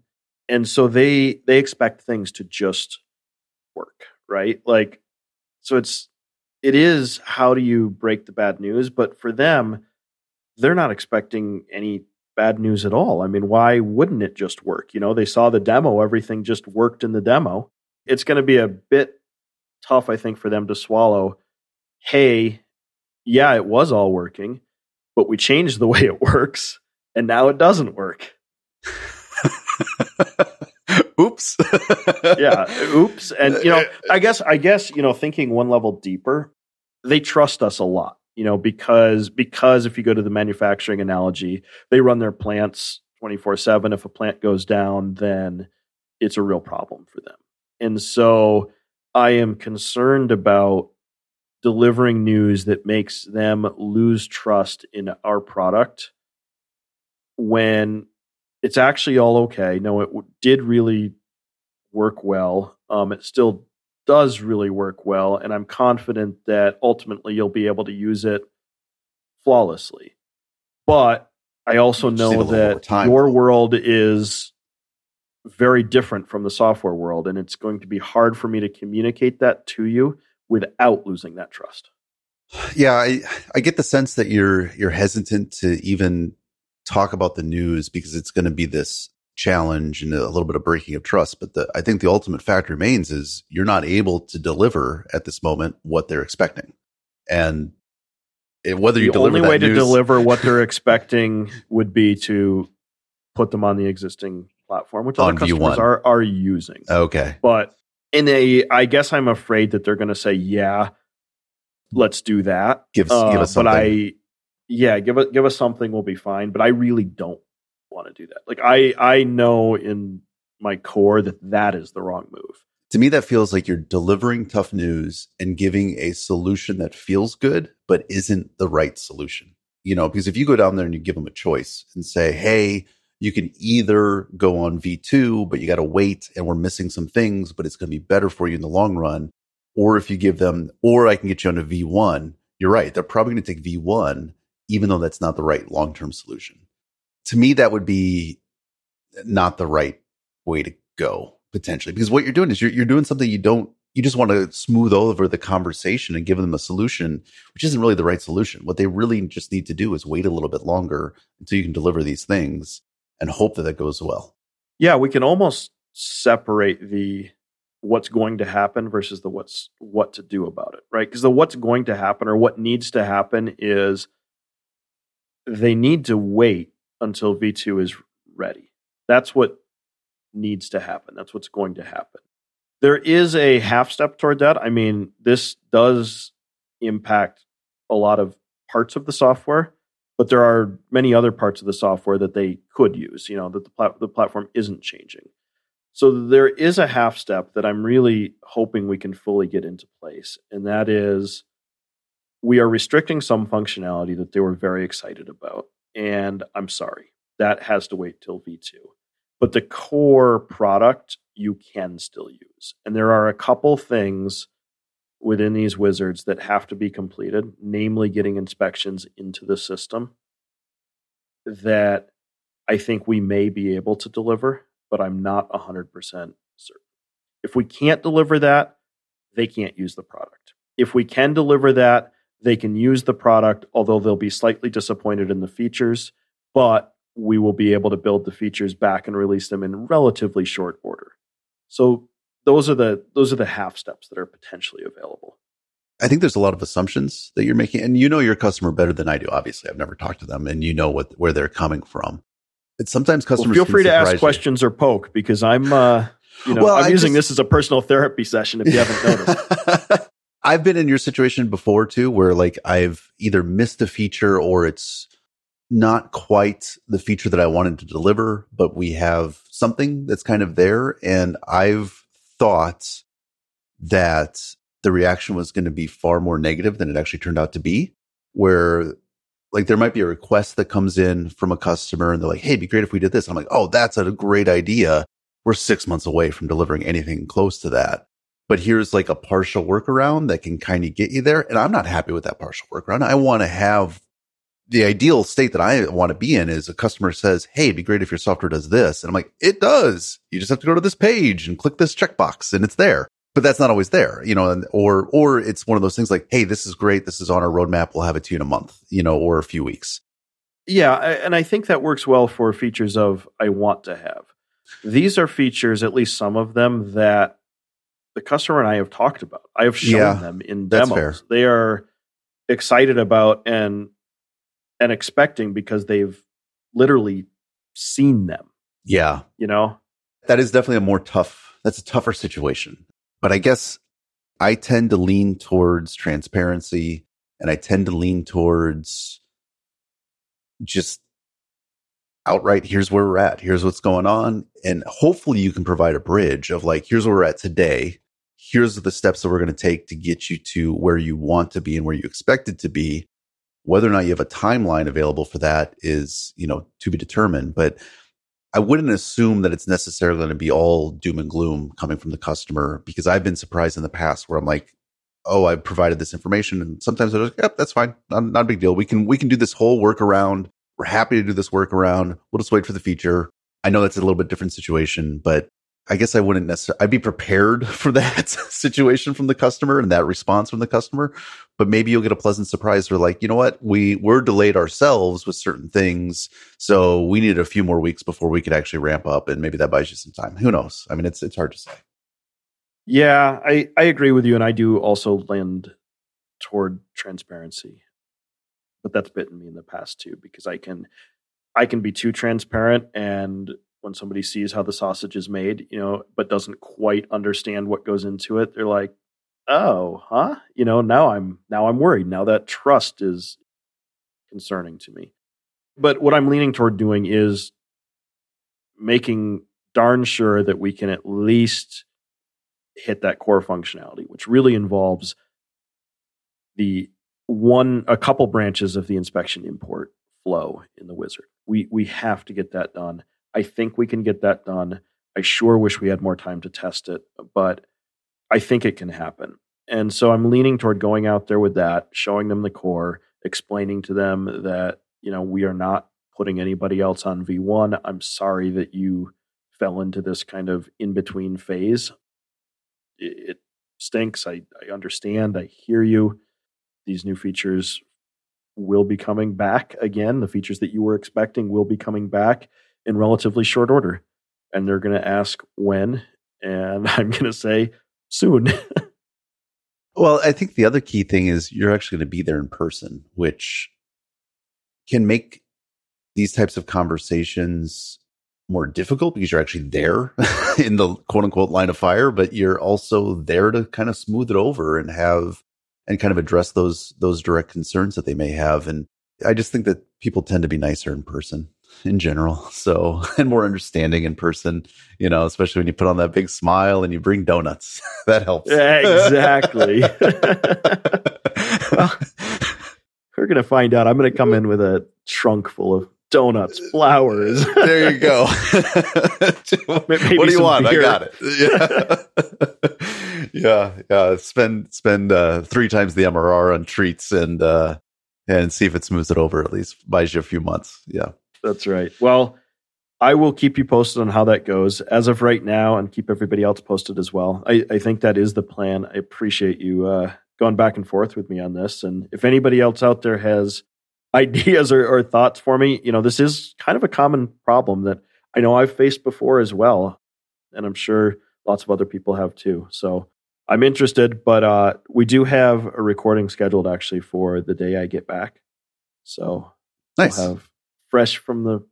[0.48, 3.00] And so they they expect things to just
[3.74, 4.62] work, right?
[4.64, 5.02] Like
[5.60, 6.08] so it's
[6.62, 9.84] it is how do you break the bad news, but for them
[10.56, 12.04] they're not expecting any
[12.36, 13.22] bad news at all.
[13.22, 14.94] I mean, why wouldn't it just work?
[14.94, 17.70] You know, they saw the demo, everything just worked in the demo.
[18.06, 19.20] It's going to be a bit
[19.86, 21.38] tough, I think, for them to swallow.
[21.98, 22.62] Hey,
[23.24, 24.60] yeah, it was all working,
[25.16, 26.78] but we changed the way it works,
[27.16, 28.34] and now it doesn't work.
[31.20, 31.56] oops.
[32.38, 33.32] yeah, oops.
[33.32, 36.52] And you know, I guess I guess, you know, thinking one level deeper,
[37.02, 41.00] they trust us a lot you know because because if you go to the manufacturing
[41.00, 45.66] analogy they run their plants 24/7 if a plant goes down then
[46.20, 47.36] it's a real problem for them
[47.80, 48.70] and so
[49.14, 50.90] i am concerned about
[51.66, 56.12] delivering news that makes them lose trust in our product
[57.36, 58.06] when
[58.62, 59.80] it's actually all okay.
[59.80, 61.14] No it did really
[61.90, 62.78] work well.
[62.88, 63.64] Um, it still
[64.06, 68.42] does really work well, and I'm confident that ultimately you'll be able to use it
[69.42, 70.14] flawlessly.
[70.86, 71.28] But
[71.66, 74.52] I also know that your world is
[75.44, 78.68] very different from the software world, and it's going to be hard for me to
[78.68, 81.90] communicate that to you without losing that trust.
[82.74, 83.22] Yeah, I,
[83.54, 86.34] I get the sense that you're you're hesitant to even
[86.84, 90.56] talk about the news because it's going to be this challenge and a little bit
[90.56, 91.40] of breaking of trust.
[91.40, 95.24] But the, I think the ultimate fact remains is you're not able to deliver at
[95.24, 96.72] this moment what they're expecting.
[97.28, 97.72] And
[98.64, 102.14] it, whether you the deliver only way news, to deliver what they're expecting would be
[102.14, 102.68] to
[103.34, 105.78] put them on the existing platform, which other customers V1.
[105.78, 106.82] are are using.
[106.88, 107.36] Okay.
[107.42, 107.74] But
[108.12, 110.90] in a, I guess I'm afraid that they're going to say, yeah,
[111.92, 112.84] let's do that.
[112.94, 113.66] Give, Uh, give us but.
[113.66, 114.12] I,
[114.68, 116.50] yeah, give us give us something, we'll be fine.
[116.50, 117.40] But I really don't
[117.90, 118.40] want to do that.
[118.48, 120.22] Like I I know in
[120.60, 122.56] my core that that is the wrong move.
[122.90, 127.34] to me, that feels like you're delivering tough news and giving a solution that feels
[127.36, 129.54] good, but isn't the right solution.
[129.84, 132.04] You know, because if you go down there and you give them a choice and
[132.04, 132.86] say, Hey,
[133.20, 137.08] you can either go on V2, but you got to wait and we're missing some
[137.08, 139.30] things, but it's going to be better for you in the long run.
[139.74, 142.92] Or if you give them, or I can get you onto V1, you're right.
[142.92, 144.32] They're probably going to take V1,
[144.68, 146.60] even though that's not the right long term solution.
[147.26, 148.40] To me, that would be
[149.24, 150.00] not the right
[150.44, 153.70] way to go potentially because what you're doing is you're, you're doing something you don't
[153.94, 157.22] you just want to smooth over the conversation and give them a solution
[157.54, 160.26] which isn't really the right solution what they really just need to do is wait
[160.26, 162.82] a little bit longer until you can deliver these things
[163.20, 164.34] and hope that that goes well
[164.78, 167.30] Yeah, we can almost separate the
[167.80, 171.08] what's going to happen versus the what's what to do about it, right?
[171.08, 174.08] Because the what's going to happen or what needs to happen is
[175.46, 177.96] they need to wait until V2 is
[178.34, 178.72] ready.
[179.08, 179.58] That's what
[180.34, 181.14] needs to happen.
[181.14, 182.20] That's what's going to happen.
[182.82, 184.60] There is a half step toward that.
[184.60, 186.32] I mean, this does
[186.80, 187.44] impact
[187.88, 188.36] a lot of
[188.70, 189.72] parts of the software,
[190.18, 193.48] but there are many other parts of the software that they could use, you know,
[193.48, 195.28] that the, plat- the platform isn't changing.
[195.92, 199.86] So there is a half step that I'm really hoping we can fully get into
[200.00, 201.44] place, and that is
[202.42, 205.66] we are restricting some functionality that they were very excited about.
[205.94, 208.74] And I'm sorry, that has to wait till V2.
[209.40, 212.74] But the core product you can still use.
[212.84, 214.48] And there are a couple things
[215.26, 220.12] within these wizards that have to be completed, namely getting inspections into the system
[221.44, 222.10] that
[222.68, 226.82] I think we may be able to deliver, but I'm not 100% certain.
[227.42, 228.76] If we can't deliver that,
[229.34, 230.54] they can't use the product.
[230.76, 235.32] If we can deliver that, they can use the product, although they'll be slightly disappointed
[235.32, 236.12] in the features,
[236.54, 240.44] but we will be able to build the features back and release them in relatively
[240.44, 241.14] short order.
[241.66, 242.08] So
[242.46, 245.36] those are the those are the half steps that are potentially available.
[246.00, 248.72] i think there's a lot of assumptions that you're making and you know your customer
[248.72, 251.32] better than i do obviously i've never talked to them and you know what where
[251.34, 252.22] they're coming from
[252.78, 254.18] but sometimes Well, customers feel can free to ask you.
[254.18, 256.06] questions or poke because I'm uh
[256.46, 258.78] you know Well, I'm I using just- this as a personal therapy session if you
[258.78, 260.08] haven't noticed.
[260.44, 264.64] I've been in your situation before too, where like I've either missed a feature or
[264.66, 265.08] it's
[265.70, 270.42] not quite the feature that I wanted to deliver, but we have something that's kind
[270.42, 270.98] of there.
[271.02, 272.04] And I've
[272.38, 273.02] thought
[273.80, 274.40] that
[274.82, 277.58] the reaction was going to be far more negative than it actually turned out to
[277.58, 277.94] be,
[278.32, 278.94] where
[279.52, 282.40] like there might be a request that comes in from a customer and they're like,
[282.40, 283.28] Hey, it'd be great if we did this.
[283.28, 285.04] I'm like, Oh, that's a great idea.
[285.44, 288.06] We're six months away from delivering anything close to that
[288.48, 291.48] but here's like a partial workaround that can kind of get you there.
[291.48, 293.02] And I'm not happy with that partial workaround.
[293.02, 294.00] I want to have
[294.68, 297.76] the ideal state that I want to be in is a customer says, Hey, it'd
[297.76, 299.02] be great if your software does this.
[299.02, 300.18] And I'm like, it does.
[300.30, 303.08] You just have to go to this page and click this checkbox and it's there.
[303.34, 306.10] But that's not always there, you know, and, or, or it's one of those things
[306.10, 307.06] like, Hey, this is great.
[307.06, 307.90] This is on our roadmap.
[307.94, 310.00] We'll have it to you in a month, you know, or a few weeks.
[310.66, 314.24] Yeah, and I think that works well for features of I want to have.
[314.82, 317.38] These are features, at least some of them, that
[318.16, 319.42] the customer and I have talked about.
[319.54, 321.22] I have shown Yeah, them in demos.
[321.30, 321.86] They are
[322.48, 323.90] excited about and
[324.80, 326.22] and expecting because they've
[326.74, 327.26] literally
[327.74, 328.50] seen them.
[328.84, 329.22] Yeah.
[329.38, 329.78] You know,
[330.26, 332.86] that is definitely a more tough that's a tougher situation.
[333.20, 333.78] But i guess
[334.38, 337.06] i tend to lean towards transparency
[337.40, 339.20] and i tend to lean towards
[340.62, 341.00] just
[342.26, 343.40] outright here's where we're at.
[343.40, 344.46] Here's what's going on.
[344.64, 348.00] And hopefully you can provide a bridge of like here's where we're at today.
[348.36, 351.52] Here's the steps that we're going to take to get you to where you want
[351.52, 353.08] to be and where you expect it to be
[353.66, 356.98] whether or not you have a timeline available for that is you know to be
[356.98, 357.78] determined but
[358.56, 362.10] I wouldn't assume that it's necessarily going to be all doom and gloom coming from
[362.10, 364.72] the customer because I've been surprised in the past where I'm like,
[365.26, 368.44] oh, I provided this information, and sometimes they're like, yep, that's fine, not, not a
[368.44, 368.74] big deal.
[368.74, 370.48] We can we can do this whole workaround.
[370.78, 372.18] We're happy to do this workaround.
[372.32, 373.28] We'll just wait for the feature.
[373.62, 375.48] I know that's a little bit different situation, but
[375.88, 376.82] I guess I wouldn't necessarily.
[376.82, 381.12] I'd be prepared for that situation from the customer and that response from the customer.
[381.58, 382.90] But maybe you'll get a pleasant surprise.
[382.90, 387.38] Where like, you know what, we we're delayed ourselves with certain things, so we needed
[387.38, 389.96] a few more weeks before we could actually ramp up, and maybe that buys you
[389.96, 390.36] some time.
[390.36, 390.86] Who knows?
[390.90, 391.72] I mean, it's it's hard to say.
[392.86, 395.72] Yeah, I, I agree with you, and I do also lend
[396.40, 397.82] toward transparency.
[398.82, 400.86] But that's bitten me in the past too, because I can
[401.56, 403.50] I can be too transparent, and
[403.86, 407.86] when somebody sees how the sausage is made, you know, but doesn't quite understand what
[407.86, 408.52] goes into it.
[408.52, 408.92] They're like,
[409.46, 412.08] "Oh, huh?" You know, now I'm now I'm worried.
[412.08, 413.38] Now that trust is
[414.28, 415.14] concerning to me.
[415.78, 417.52] But what I'm leaning toward doing is
[418.76, 421.84] making darn sure that we can at least
[422.74, 425.14] hit that core functionality, which really involves
[426.56, 426.90] the
[427.26, 429.92] one a couple branches of the inspection import
[430.24, 431.26] flow in the wizard.
[431.46, 433.04] We we have to get that done.
[433.36, 434.80] I think we can get that done.
[435.14, 437.02] I sure wish we had more time to test it,
[437.34, 437.66] but
[438.30, 439.36] I think it can happen.
[439.68, 443.82] And so I'm leaning toward going out there with that, showing them the core, explaining
[443.82, 447.78] to them that, you know, we are not putting anybody else on V1.
[447.84, 449.12] I'm sorry that you
[449.58, 451.92] fell into this kind of in between phase.
[452.98, 453.36] It, it
[453.76, 454.26] stinks.
[454.26, 455.36] I, I understand.
[455.36, 456.20] I hear you.
[456.86, 457.82] These new features
[458.54, 460.20] will be coming back again.
[460.20, 462.48] The features that you were expecting will be coming back
[462.86, 464.02] in relatively short order.
[464.52, 466.02] And they're going to ask when.
[466.40, 467.72] And I'm going to say
[468.08, 468.48] soon.
[469.96, 472.48] well, I think the other key thing is you're actually going to be there in
[472.48, 473.70] person, which
[474.88, 475.42] can make
[476.14, 477.98] these types of conversations
[478.48, 480.14] more difficult because you're actually there
[480.58, 484.30] in the quote unquote line of fire, but you're also there to kind of smooth
[484.30, 485.42] it over and have
[485.88, 488.68] and kind of address those those direct concerns that they may have.
[488.68, 488.86] And
[489.26, 491.48] I just think that people tend to be nicer in person
[491.84, 492.36] in general.
[492.66, 494.66] So and more understanding in person,
[494.98, 497.80] you know, especially when you put on that big smile and you bring donuts.
[498.06, 498.50] that helps.
[498.50, 499.82] Exactly.
[501.72, 501.92] well,
[503.16, 503.86] we're gonna find out.
[503.86, 507.44] I'm gonna come in with a trunk full of donuts, flowers.
[507.54, 508.26] there you go.
[509.66, 510.68] what do you want?
[510.68, 510.80] Beer.
[510.80, 511.14] I got it.
[513.32, 513.32] Yeah.
[513.32, 514.16] yeah, yeah.
[514.16, 517.78] Spend spend uh, three times the MRR on treats and uh,
[518.26, 519.42] and see if it smooths it over.
[519.42, 520.82] At least buys you a few months.
[520.86, 521.12] Yeah,
[521.46, 521.92] that's right.
[522.00, 522.36] Well,
[523.00, 526.10] I will keep you posted on how that goes as of right now, and keep
[526.10, 527.42] everybody else posted as well.
[527.46, 528.86] I, I think that is the plan.
[528.86, 531.82] I appreciate you uh, going back and forth with me on this.
[531.82, 533.62] And if anybody else out there has
[534.14, 537.82] ideas or, or thoughts for me, you know, this is kind of a common problem
[537.82, 538.00] that
[538.34, 540.00] I know I've faced before as well.
[540.52, 542.66] And I'm sure lots of other people have too.
[542.70, 543.08] So
[543.48, 547.86] I'm interested, but uh, we do have a recording scheduled actually for the day I
[547.86, 548.40] get back.
[549.04, 549.52] So
[549.98, 550.16] nice.
[550.18, 550.48] We'll have
[550.90, 551.66] fresh from the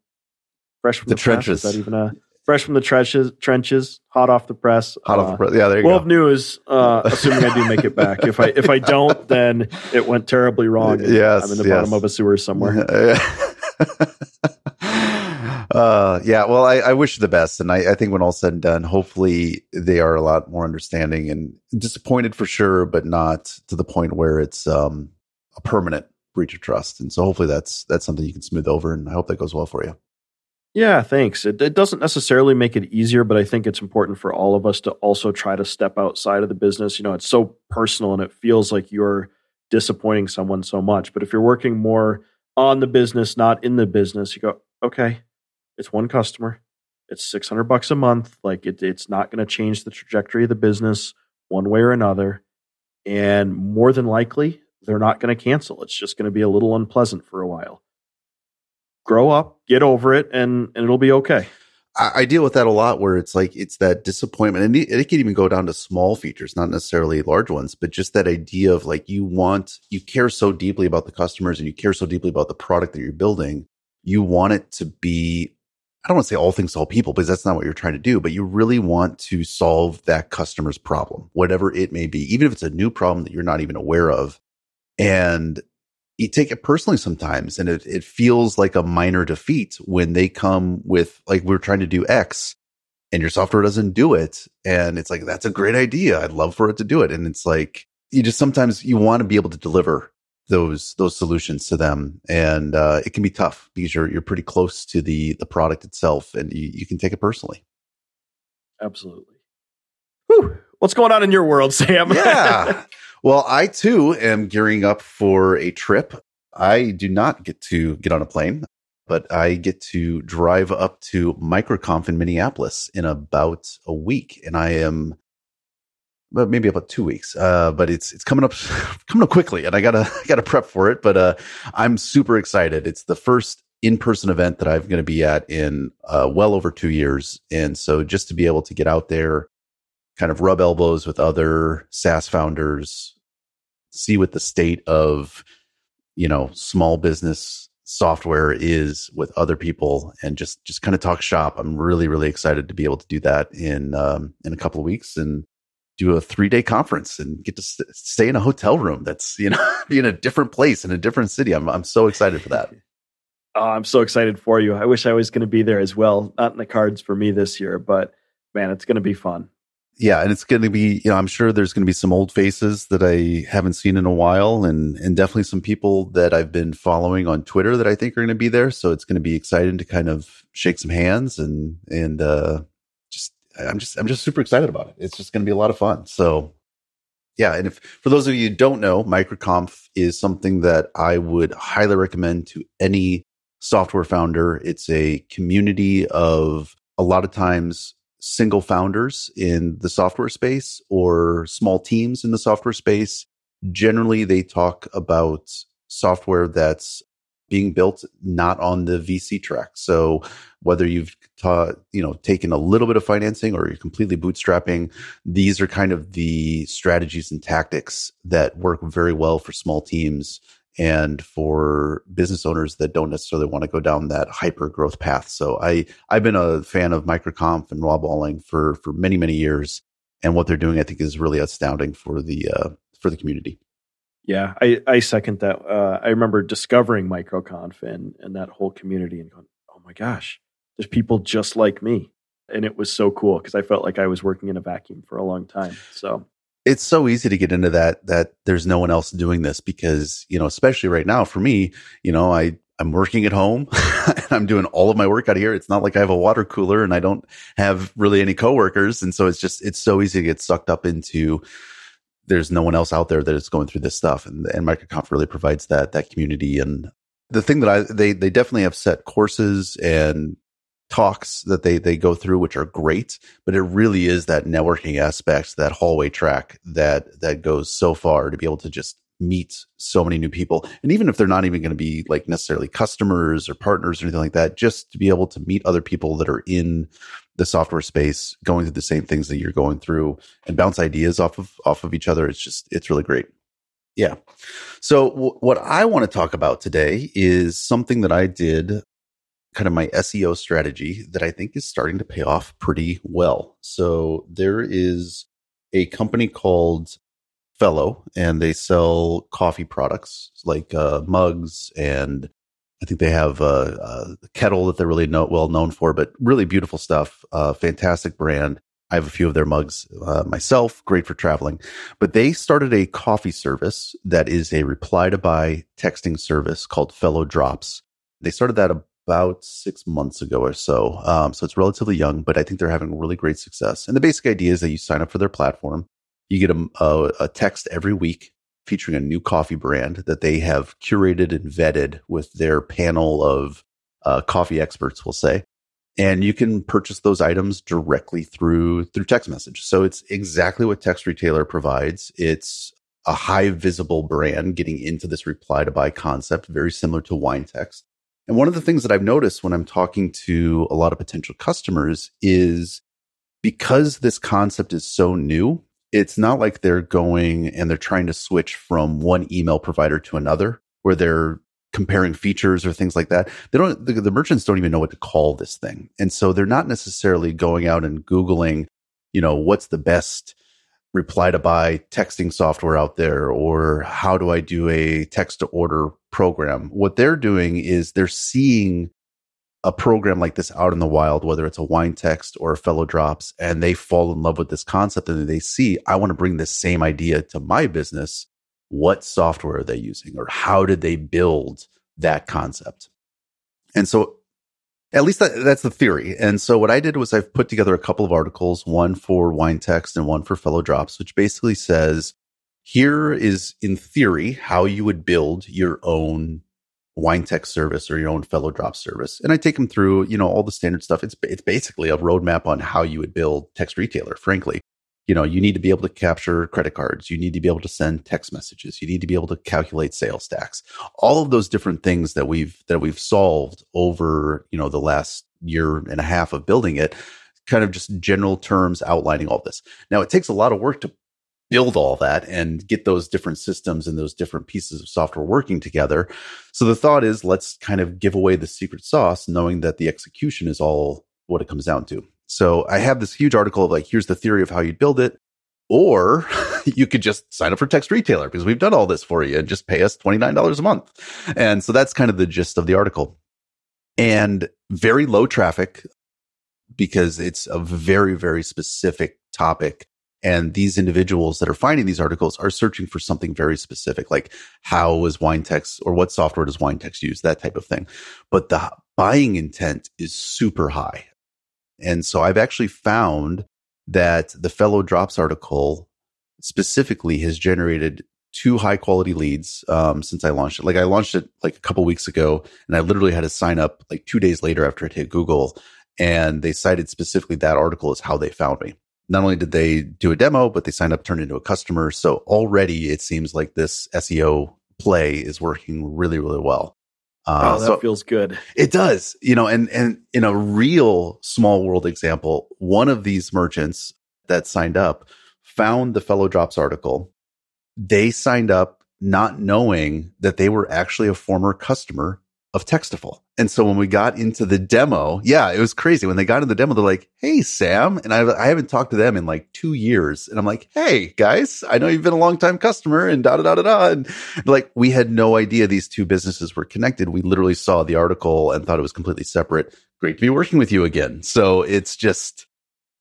[0.83, 1.62] fresh from the, the trenches.
[1.62, 1.74] Press.
[1.74, 2.12] Is that even a
[2.44, 4.96] fresh from the trenches, trenches, hot off the press.
[5.05, 5.53] Hot uh, off the press.
[5.55, 6.07] Yeah, there you well, go.
[6.07, 6.61] news.
[6.66, 8.24] Uh, assuming I do make it back.
[8.24, 11.00] If I if I don't, then it went terribly wrong.
[11.14, 11.77] Yes, I'm in the yes.
[11.77, 12.87] bottom of a sewer somewhere.
[15.70, 18.55] uh, yeah, well, I, I, wish the best, and I, I, think when all said
[18.55, 23.44] and done, hopefully they are a lot more understanding and disappointed for sure, but not
[23.68, 25.11] to the point where it's um,
[25.57, 27.01] a permanent breach of trust.
[27.01, 29.55] And so hopefully that's that's something you can smooth over, and I hope that goes
[29.55, 29.97] well for you.
[30.75, 31.47] Yeah, thanks.
[31.47, 34.66] It, it, doesn't necessarily make it easier, but I think it's important for all of
[34.66, 36.99] us to also try to step outside of the business.
[36.99, 39.31] You know, it's so personal and it feels like you're
[39.70, 41.12] disappointing someone so much.
[41.12, 42.23] But if you're working more
[42.57, 45.20] on the business, not in the business, you go, okay,
[45.79, 46.61] it's one customer,
[47.09, 48.37] it's 600 bucks a month.
[48.42, 51.14] Like it, it's not going to change the trajectory of the business
[51.49, 52.42] one way or another.
[53.07, 55.83] And more than likely, they're not going to cancel.
[55.83, 57.83] It's just going to be a little unpleasant for a while
[59.05, 61.47] grow up, get over it, and, and it'll be okay.
[61.97, 64.64] I, I deal with that a lot where it's like, it's that disappointment.
[64.64, 67.90] And it, it can even go down to small features, not necessarily large ones, but
[67.90, 71.66] just that idea of like, you want, you care so deeply about the customers and
[71.66, 73.66] you care so deeply about the product that you're building.
[74.03, 75.55] You want it to be
[76.05, 77.73] I don't want to say all things to all people because that's not what you're
[77.73, 82.07] trying to do, but you really want to solve that customer's problem, whatever it may
[82.07, 84.38] be, even if it's a new problem that you're not even aware of.
[84.98, 85.61] And
[86.18, 90.28] you take it personally sometimes and it, it feels like a minor defeat when they
[90.28, 92.54] come with like we're trying to do x
[93.11, 96.22] and your software doesn't do it and it's like that's a great idea.
[96.22, 97.11] I'd love for it to do it.
[97.11, 100.12] And it's like you just sometimes you want to be able to deliver
[100.48, 104.42] those those solutions to them and uh, it can be tough because you're you're pretty
[104.42, 107.64] close to the the product itself and you, you can take it personally.
[108.80, 109.35] Absolutely.
[110.28, 110.59] Whew.
[110.78, 112.12] what's going on in your world sam?
[112.12, 112.85] Yeah
[113.25, 116.13] Well, I too am gearing up for a trip.
[116.53, 118.67] I do not get to get on a plane,
[119.07, 124.59] but I get to drive up to MicroConf in Minneapolis in about a week, and
[124.59, 125.15] I am
[126.33, 127.35] well, maybe about two weeks.
[127.35, 128.53] Uh, but it's it's coming up
[129.07, 131.01] coming up quickly, and I gotta gotta prep for it.
[131.01, 131.35] But uh,
[131.73, 132.87] I'm super excited.
[132.87, 136.53] It's the first in person event that I'm going to be at in uh, well
[136.53, 139.49] over two years, and so just to be able to get out there,
[140.18, 143.14] kind of rub elbows with other SaaS founders,
[143.90, 145.44] see what the state of
[146.16, 151.22] you know small business software is with other people and just just kind of talk
[151.22, 151.59] shop.
[151.59, 154.81] I'm really really excited to be able to do that in um, in a couple
[154.81, 155.44] of weeks and
[155.96, 159.38] do a three day conference and get to st- stay in a hotel room that's
[159.38, 161.53] you know be in a different place in a different city.
[161.53, 162.70] I'm I'm so excited for that.
[163.57, 164.74] Oh, I'm so excited for you.
[164.74, 166.35] I wish I was going to be there as well.
[166.37, 168.12] Not in the cards for me this year, but
[168.53, 169.48] man, it's going to be fun
[169.96, 172.12] yeah, and it's going to be, you know, I'm sure there's going to be some
[172.12, 176.35] old faces that I haven't seen in a while, and and definitely some people that
[176.35, 178.70] I've been following on Twitter that I think are going to be there.
[178.70, 182.62] So it's going to be exciting to kind of shake some hands and and uh,
[183.11, 184.94] just I'm just I'm just super excited about it.
[184.98, 186.07] It's just going to be a lot of fun.
[186.07, 186.54] So
[187.37, 191.18] yeah, and if for those of you who don't know, MicroConf is something that I
[191.18, 193.26] would highly recommend to any
[193.61, 194.57] software founder.
[194.64, 197.94] It's a community of a lot of times
[198.25, 203.27] single founders in the software space or small teams in the software space.
[203.71, 205.53] Generally, they talk about
[205.89, 207.03] software that's
[207.51, 209.73] being built not on the VC track.
[209.75, 210.23] So
[210.63, 214.91] whether you've taught, you know, taken a little bit of financing or you're completely bootstrapping,
[215.27, 220.41] these are kind of the strategies and tactics that work very well for small teams
[220.79, 225.29] and for business owners that don't necessarily want to go down that hyper growth path.
[225.29, 229.35] So I I've been a fan of MicroConf and Rob Walling for for many many
[229.35, 229.83] years,
[230.23, 233.59] and what they're doing I think is really astounding for the uh, for the community.
[234.27, 235.61] Yeah, I, I second that.
[235.67, 240.41] Uh, I remember discovering MicroConf and and that whole community and going, oh my gosh,
[240.77, 242.11] there's people just like me,
[242.49, 245.03] and it was so cool because I felt like I was working in a vacuum
[245.07, 245.77] for a long time.
[245.93, 246.27] So
[246.64, 250.27] it's so easy to get into that that there's no one else doing this because
[250.29, 251.72] you know especially right now for me
[252.03, 253.68] you know i i'm working at home
[254.07, 255.55] and i'm doing all of my work out here.
[255.55, 257.24] It's not like i have a water cooler and i don't
[257.57, 259.03] have really any coworkers.
[259.03, 261.42] And so it's just it's so easy to get sucked up into
[262.27, 264.27] there's no one else out there that is going through this stuff.
[264.27, 266.59] And and microconf really provides that that community.
[266.59, 266.90] And
[267.31, 270.37] the thing that i they they definitely have set courses and
[270.90, 274.99] talks that they they go through which are great but it really is that networking
[274.99, 279.64] aspect that hallway track that that goes so far to be able to just meet
[279.77, 280.66] so many new people.
[280.83, 284.07] And even if they're not even going to be like necessarily customers or partners or
[284.07, 286.88] anything like that just to be able to meet other people that are in
[287.37, 290.16] the software space going through the same things that you're going through
[290.47, 293.27] and bounce ideas off of off of each other it's just it's really great.
[293.97, 294.16] Yeah.
[294.81, 298.83] So w- what i want to talk about today is something that i did
[299.55, 303.57] kind of my SEO strategy that I think is starting to pay off pretty well.
[303.61, 305.27] So there is
[305.73, 306.90] a company called
[307.59, 312.29] Fellow, and they sell coffee products like uh, mugs, and
[312.83, 316.12] I think they have a, a kettle that they're really know, well known for, but
[316.19, 317.25] really beautiful stuff.
[317.33, 318.61] Uh, fantastic brand.
[318.90, 321.61] I have a few of their mugs uh, myself, great for traveling.
[321.99, 326.93] But they started a coffee service that is a reply to buy texting service called
[326.93, 327.83] Fellow Drops.
[328.21, 328.71] They started that
[329.07, 330.99] about six months ago or so.
[331.05, 333.87] Um, so it's relatively young, but I think they're having really great success.
[333.87, 335.87] And the basic idea is that you sign up for their platform,
[336.29, 338.33] you get a, a, a text every week
[338.67, 343.62] featuring a new coffee brand that they have curated and vetted with their panel of
[344.05, 345.45] uh, coffee experts, we'll say.
[345.97, 349.62] And you can purchase those items directly through through text message.
[349.62, 352.11] So it's exactly what Text Retailer provides.
[352.17, 352.73] It's
[353.07, 357.45] a high visible brand getting into this reply to buy concept, very similar to wine
[357.45, 357.85] text.
[358.27, 360.99] And one of the things that I've noticed when I'm talking to a lot of
[360.99, 362.81] potential customers is
[363.43, 368.15] because this concept is so new, it's not like they're going and they're trying to
[368.15, 371.41] switch from one email provider to another where they're
[371.75, 373.29] comparing features or things like that.
[373.51, 375.91] They don't, the, the merchants don't even know what to call this thing.
[375.99, 378.67] And so they're not necessarily going out and Googling,
[379.13, 380.35] you know, what's the best
[380.94, 385.46] reply to buy texting software out there or how do I do a text to
[385.46, 386.70] order program.
[386.70, 388.90] What they're doing is they're seeing
[389.64, 392.57] a program like this out in the wild, whether it's a wine text or a
[392.57, 396.11] fellow drops, and they fall in love with this concept and they see, I want
[396.11, 398.26] to bring this same idea to my business.
[398.68, 401.62] What software are they using or how did they build
[401.98, 402.88] that concept?
[403.74, 404.16] And so
[404.94, 406.16] at least that, that's the theory.
[406.18, 409.32] And so what I did was I've put together a couple of articles, one for
[409.32, 412.14] wine text and one for fellow drops, which basically says,
[412.62, 416.42] here is in theory how you would build your own
[416.97, 419.20] wine text service or your own fellow drop service.
[419.20, 421.03] And I take them through, you know, all the standard stuff.
[421.03, 424.61] It's, it's basically a roadmap on how you would build text retailer, frankly
[425.07, 427.11] you know, you need to be able to capture credit cards.
[427.11, 428.80] You need to be able to send text messages.
[428.80, 430.62] You need to be able to calculate sales tax.
[430.96, 435.26] All of those different things that we've, that we've solved over, you know, the last
[435.42, 436.94] year and a half of building it,
[437.46, 439.62] kind of just general terms outlining all this.
[439.90, 440.92] Now it takes a lot of work to
[441.50, 445.61] build all that and get those different systems and those different pieces of software working
[445.61, 446.09] together.
[446.52, 449.88] So the thought is let's kind of give away the secret sauce, knowing that the
[449.88, 452.02] execution is all what it comes down to.
[452.35, 454.99] So I have this huge article of like, here's the theory of how you'd build
[454.99, 455.20] it.
[455.68, 456.26] Or
[456.64, 459.39] you could just sign up for Text Retailer because we've done all this for you
[459.39, 461.32] and just pay us $29 a month.
[461.37, 463.16] And so that's kind of the gist of the article.
[463.97, 465.87] And very low traffic
[466.74, 469.87] because it's a very, very specific topic.
[470.24, 474.32] And these individuals that are finding these articles are searching for something very specific, like
[474.62, 477.87] how is WineText or what software does WineText use, that type of thing.
[478.32, 481.05] But the buying intent is super high.
[481.81, 483.45] And so I've actually found
[483.87, 485.89] that the fellow drops article
[486.41, 490.64] specifically has generated two high quality leads um, since I launched it.
[490.64, 493.59] Like I launched it like a couple weeks ago, and I literally had to sign
[493.59, 495.57] up like two days later after it hit Google,
[495.99, 498.75] and they cited specifically that article as how they found me.
[499.09, 501.91] Not only did they do a demo, but they signed up, turned into a customer.
[501.91, 506.74] So already it seems like this SEO play is working really, really well.
[507.27, 508.39] Uh, oh, that so feels good.
[508.57, 513.33] It does, you know, and and in a real small world example, one of these
[513.33, 513.95] merchants
[514.29, 515.09] that signed up
[515.43, 517.12] found the fellow drops article.
[517.77, 522.20] They signed up not knowing that they were actually a former customer
[522.55, 523.18] of Textiful.
[523.36, 526.07] And so when we got into the demo, yeah, it was crazy.
[526.07, 528.00] When they got in the demo, they're like, Hey, Sam.
[528.05, 530.28] And I, I haven't talked to them in like two years.
[530.28, 533.36] And I'm like, Hey, guys, I know you've been a long time customer and da
[533.36, 533.88] da da da da.
[533.90, 534.09] And
[534.46, 537.09] like, we had no idea these two businesses were connected.
[537.09, 539.74] We literally saw the article and thought it was completely separate.
[540.00, 541.24] Great to be working with you again.
[541.24, 542.46] So it's just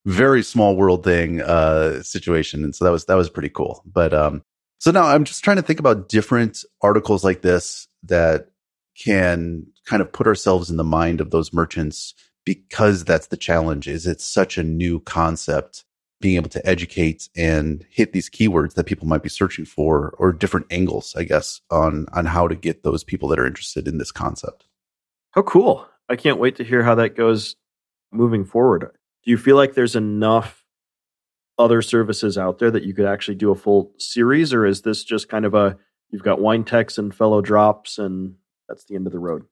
[0.05, 2.63] very small world thing, uh, situation.
[2.63, 3.83] And so that was, that was pretty cool.
[3.85, 4.43] But, um,
[4.79, 8.49] so now I'm just trying to think about different articles like this that
[8.97, 12.13] can kind of put ourselves in the mind of those merchants
[12.45, 15.85] because that's the challenge is it's such a new concept
[16.21, 20.31] being able to educate and hit these keywords that people might be searching for or
[20.31, 23.97] different angles i guess on on how to get those people that are interested in
[23.97, 24.65] this concept.
[25.31, 25.87] How cool.
[26.09, 27.55] I can't wait to hear how that goes
[28.11, 28.91] moving forward.
[29.23, 30.65] Do you feel like there's enough
[31.57, 35.03] other services out there that you could actually do a full series or is this
[35.03, 35.77] just kind of a
[36.09, 38.35] you've got wine WineText and fellow drops and
[38.73, 39.43] that's the end of the road.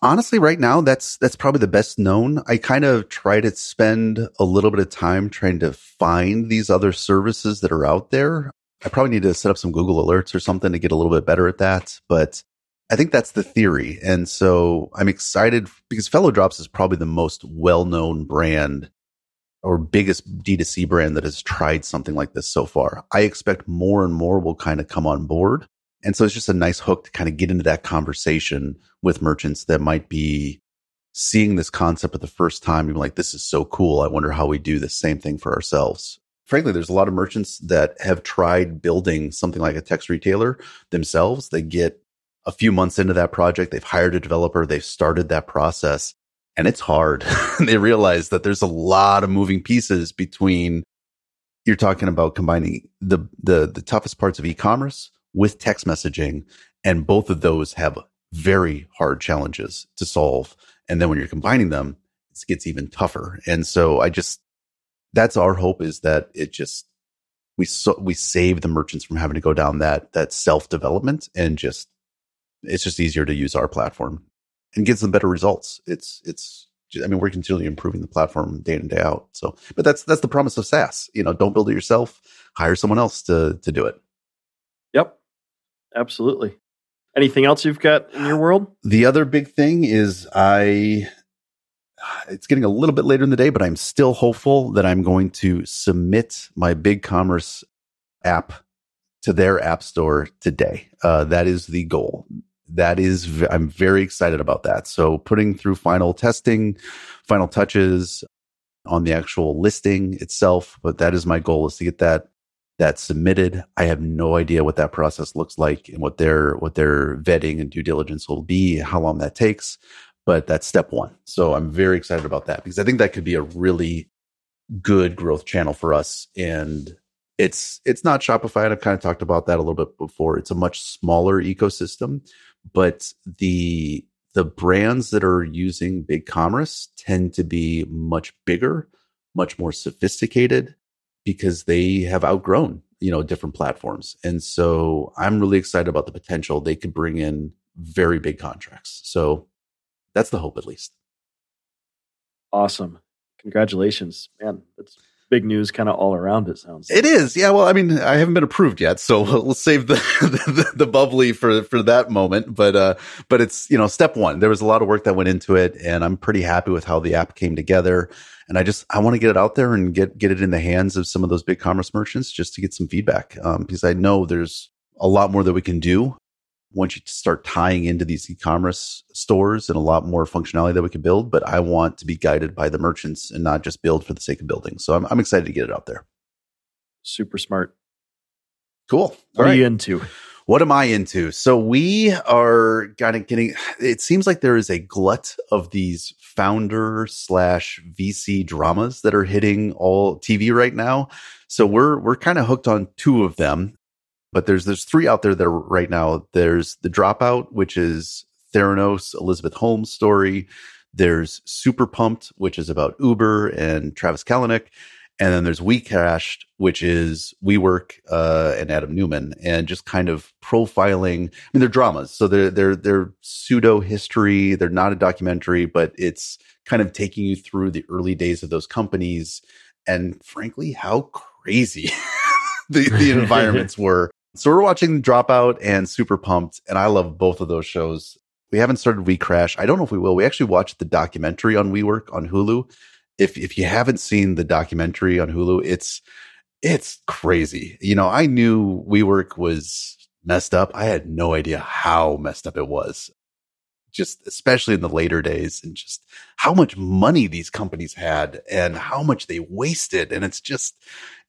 [0.00, 2.42] Honestly right now that's that's probably the best known.
[2.46, 6.70] I kind of try to spend a little bit of time trying to find these
[6.70, 8.50] other services that are out there.
[8.84, 11.12] I probably need to set up some google alerts or something to get a little
[11.12, 12.42] bit better at that but
[12.90, 13.98] i think that's the theory.
[14.02, 18.90] And so i'm excited because fellow drops is probably the most well-known brand
[19.62, 23.04] or biggest d2c brand that has tried something like this so far.
[23.12, 25.66] I expect more and more will kind of come on board
[26.04, 29.22] and so it's just a nice hook to kind of get into that conversation with
[29.22, 30.60] merchants that might be
[31.12, 34.00] seeing this concept for the first time and like, this is so cool.
[34.00, 36.18] I wonder how we do the same thing for ourselves.
[36.44, 40.58] Frankly, there's a lot of merchants that have tried building something like a text retailer
[40.90, 41.48] themselves.
[41.48, 42.02] They get
[42.44, 43.70] a few months into that project.
[43.70, 44.66] They've hired a developer.
[44.66, 46.14] They've started that process
[46.56, 47.24] and it's hard.
[47.60, 50.82] they realize that there's a lot of moving pieces between
[51.64, 56.44] you're talking about combining the, the, the toughest parts of e-commerce with text messaging.
[56.84, 57.98] And both of those have
[58.32, 60.56] very hard challenges to solve.
[60.88, 61.96] And then when you're combining them,
[62.30, 63.38] it gets even tougher.
[63.46, 64.40] And so I just,
[65.12, 66.86] that's our hope is that it just,
[67.56, 71.28] we so, we save the merchants from having to go down that, that self development
[71.36, 71.88] and just,
[72.64, 74.24] it's just easier to use our platform
[74.74, 75.80] and gives them better results.
[75.86, 76.66] It's, it's,
[77.02, 79.28] I mean, we're continually improving the platform day in and day out.
[79.32, 81.10] So, but that's, that's the promise of SaaS.
[81.14, 82.20] You know, don't build it yourself,
[82.56, 84.00] hire someone else to, to do it.
[85.94, 86.56] Absolutely.
[87.16, 88.66] Anything else you've got in your world?
[88.82, 91.08] The other big thing is I
[92.28, 95.02] it's getting a little bit later in the day, but I'm still hopeful that I'm
[95.02, 97.64] going to submit my BigCommerce
[98.24, 98.52] app
[99.22, 100.88] to their app store today.
[101.02, 102.26] Uh, that is the goal.
[102.68, 104.86] That is, I'm very excited about that.
[104.86, 106.76] So putting through final testing,
[107.26, 108.24] final touches
[108.86, 112.28] on the actual listing itself, but that is my goal is to get that
[112.78, 113.64] that's submitted.
[113.76, 117.60] I have no idea what that process looks like and what their what their vetting
[117.60, 119.78] and due diligence will be, how long that takes.
[120.26, 121.14] But that's step one.
[121.24, 124.08] So I'm very excited about that because I think that could be a really
[124.80, 126.28] good growth channel for us.
[126.36, 126.96] And
[127.38, 128.70] it's it's not Shopify.
[128.70, 130.38] I've kind of talked about that a little bit before.
[130.38, 132.28] It's a much smaller ecosystem,
[132.72, 134.04] but the
[134.34, 138.88] the brands that are using BigCommerce tend to be much bigger,
[139.34, 140.74] much more sophisticated
[141.24, 144.16] because they have outgrown, you know, different platforms.
[144.24, 149.00] And so I'm really excited about the potential they could bring in very big contracts.
[149.04, 149.46] So
[150.14, 150.96] that's the hope at least.
[152.52, 153.00] Awesome.
[153.40, 154.62] Congratulations, man.
[154.76, 154.96] That's
[155.30, 156.48] big news kind of all around.
[156.48, 156.90] It sounds.
[156.90, 156.98] Like.
[156.98, 157.50] It is, yeah.
[157.50, 161.32] Well, I mean, I haven't been approved yet, so we'll save the, the, the bubbly
[161.32, 162.54] for for that moment.
[162.54, 162.94] But uh,
[163.28, 164.40] but it's you know step one.
[164.40, 166.84] There was a lot of work that went into it, and I'm pretty happy with
[166.84, 168.10] how the app came together.
[168.48, 170.50] And I just I want to get it out there and get get it in
[170.50, 173.84] the hands of some of those BigCommerce merchants just to get some feedback um, because
[173.84, 174.70] I know there's
[175.00, 176.16] a lot more that we can do
[176.74, 180.82] once you to start tying into these e-commerce stores and a lot more functionality that
[180.82, 181.30] we can build.
[181.30, 184.20] But I want to be guided by the merchants and not just build for the
[184.20, 184.78] sake of building.
[184.78, 186.04] So I'm, I'm excited to get it out there.
[187.02, 187.76] Super smart.
[188.90, 189.16] Cool.
[189.34, 190.02] What are you into?
[190.46, 191.32] What am I into?
[191.32, 193.54] So we are kind of getting.
[193.80, 199.24] It seems like there is a glut of these founder slash VC dramas that are
[199.24, 201.08] hitting all TV right now.
[201.48, 203.78] So we're we're kind of hooked on two of them
[204.34, 206.26] but there's there's three out there that are right now.
[206.32, 210.48] There's the Dropout, which is Theranos, Elizabeth Holmes story.
[210.92, 214.66] There's Super Pumped, which is about Uber and Travis Kalanick.
[215.20, 220.08] And then there's We Crashed, which is WeWork uh, and Adam Neumann, and just kind
[220.08, 221.28] of profiling.
[221.28, 224.56] I mean, they're dramas, so they're they're they're pseudo history.
[224.56, 228.50] They're not a documentary, but it's kind of taking you through the early days of
[228.50, 229.40] those companies,
[229.86, 231.90] and frankly, how crazy
[232.68, 234.10] the the environments were.
[234.36, 238.18] So we're watching Dropout and Super Pumped, and I love both of those shows.
[238.50, 239.56] We haven't started We Crash.
[239.58, 240.16] I don't know if we will.
[240.16, 242.68] We actually watched the documentary on WeWork on Hulu.
[243.16, 246.02] If if you haven't seen the documentary on Hulu, it's
[246.62, 247.78] it's crazy.
[247.80, 250.72] You know, I knew WeWork was messed up.
[250.74, 253.10] I had no idea how messed up it was.
[253.94, 256.04] Just especially in the later days and just
[256.36, 260.12] how much money these companies had and how much they wasted.
[260.12, 260.74] And it's just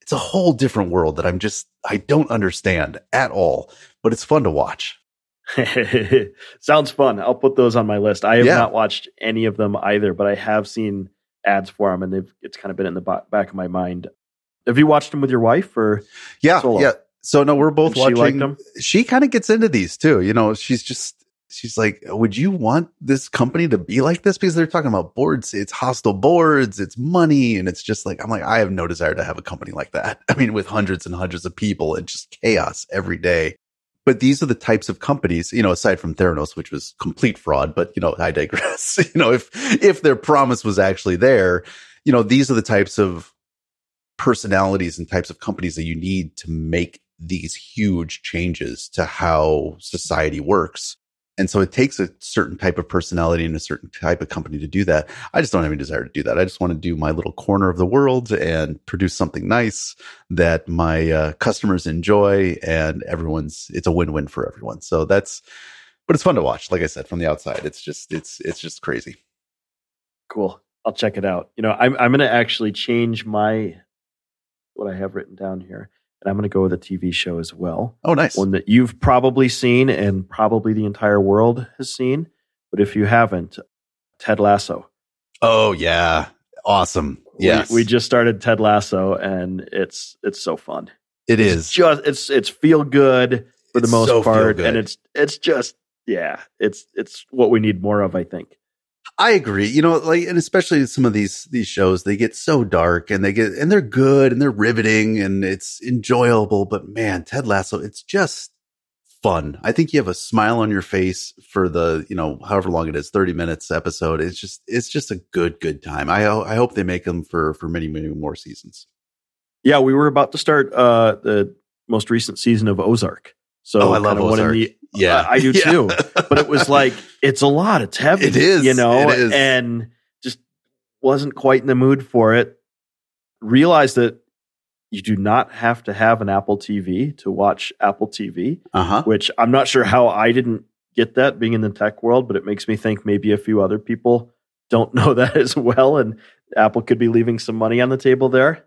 [0.02, 4.24] it's a whole different world that I'm just I don't understand at all, but it's
[4.24, 4.98] fun to watch.
[6.60, 7.20] Sounds fun.
[7.20, 8.24] I'll put those on my list.
[8.24, 8.56] I have yeah.
[8.56, 11.08] not watched any of them either, but I have seen
[11.44, 14.08] ads for them, and they've it's kind of been in the back of my mind.
[14.66, 16.02] Have you watched them with your wife or?
[16.42, 16.80] Yeah, solo?
[16.80, 16.92] yeah.
[17.22, 18.34] So no, we're both watching.
[18.34, 18.56] She, them?
[18.80, 20.20] she kind of gets into these too.
[20.20, 21.15] You know, she's just
[21.48, 24.38] she's like, would you want this company to be like this?
[24.38, 27.56] Because they're talking about boards, it's hostile boards, it's money.
[27.56, 29.92] And it's just like, I'm like, I have no desire to have a company like
[29.92, 30.20] that.
[30.28, 33.56] I mean, with hundreds and hundreds of people and just chaos every day.
[34.04, 37.36] But these are the types of companies, you know, aside from Theranos, which was complete
[37.36, 38.98] fraud, but you know, I digress.
[39.14, 39.50] you know, if,
[39.82, 41.64] if their promise was actually there,
[42.04, 43.32] you know, these are the types of
[44.16, 49.76] personalities and types of companies that you need to make these huge changes to how
[49.80, 50.96] society works
[51.38, 54.58] and so it takes a certain type of personality and a certain type of company
[54.58, 55.08] to do that.
[55.34, 56.38] I just don't have any desire to do that.
[56.38, 59.94] I just want to do my little corner of the world and produce something nice
[60.30, 64.80] that my uh, customers enjoy and everyone's, it's a win-win for everyone.
[64.80, 65.42] So that's,
[66.06, 66.70] but it's fun to watch.
[66.70, 69.16] Like I said, from the outside, it's just, it's, it's just crazy.
[70.28, 70.60] Cool.
[70.84, 71.50] I'll check it out.
[71.56, 73.76] You know, I'm, I'm going to actually change my,
[74.74, 75.90] what I have written down here
[76.26, 77.96] and I'm going to go with a TV show as well.
[78.02, 78.36] Oh, nice.
[78.36, 82.28] One that you've probably seen and probably the entire world has seen.
[82.72, 83.60] But if you haven't,
[84.18, 84.90] Ted Lasso.
[85.40, 86.26] Oh, yeah.
[86.64, 87.22] Awesome.
[87.38, 87.70] Yes.
[87.70, 90.90] We, we just started Ted Lasso and it's it's so fun.
[91.28, 91.70] It it's is.
[91.70, 95.76] just it's it's feel good for it's the most so part and it's it's just
[96.06, 98.58] yeah, it's it's what we need more of, I think.
[99.18, 99.66] I agree.
[99.66, 103.24] You know, like, and especially some of these, these shows, they get so dark and
[103.24, 106.64] they get, and they're good and they're riveting and it's enjoyable.
[106.64, 108.52] But man, Ted Lasso, it's just
[109.22, 109.58] fun.
[109.62, 112.88] I think you have a smile on your face for the, you know, however long
[112.88, 114.20] it is, 30 minutes episode.
[114.20, 116.10] It's just, it's just a good, good time.
[116.10, 118.86] I, I hope they make them for, for many, many more seasons.
[119.62, 119.78] Yeah.
[119.78, 121.56] We were about to start, uh, the
[121.88, 123.34] most recent season of Ozark.
[123.62, 124.52] So oh, I love Ozark.
[124.52, 125.70] The, yeah, uh, I do yeah.
[125.70, 125.88] too.
[126.28, 127.82] But it was like it's a lot.
[127.82, 128.26] It's heavy.
[128.26, 128.64] It is.
[128.64, 129.90] You know, and
[130.22, 130.38] just
[131.00, 132.58] wasn't quite in the mood for it.
[133.40, 134.18] Realized that
[134.90, 139.02] you do not have to have an Apple TV to watch Apple TV, uh-huh.
[139.02, 142.36] which I'm not sure how I didn't get that being in the tech world, but
[142.36, 144.32] it makes me think maybe a few other people
[144.70, 146.18] don't know that as well, and
[146.56, 148.64] Apple could be leaving some money on the table there.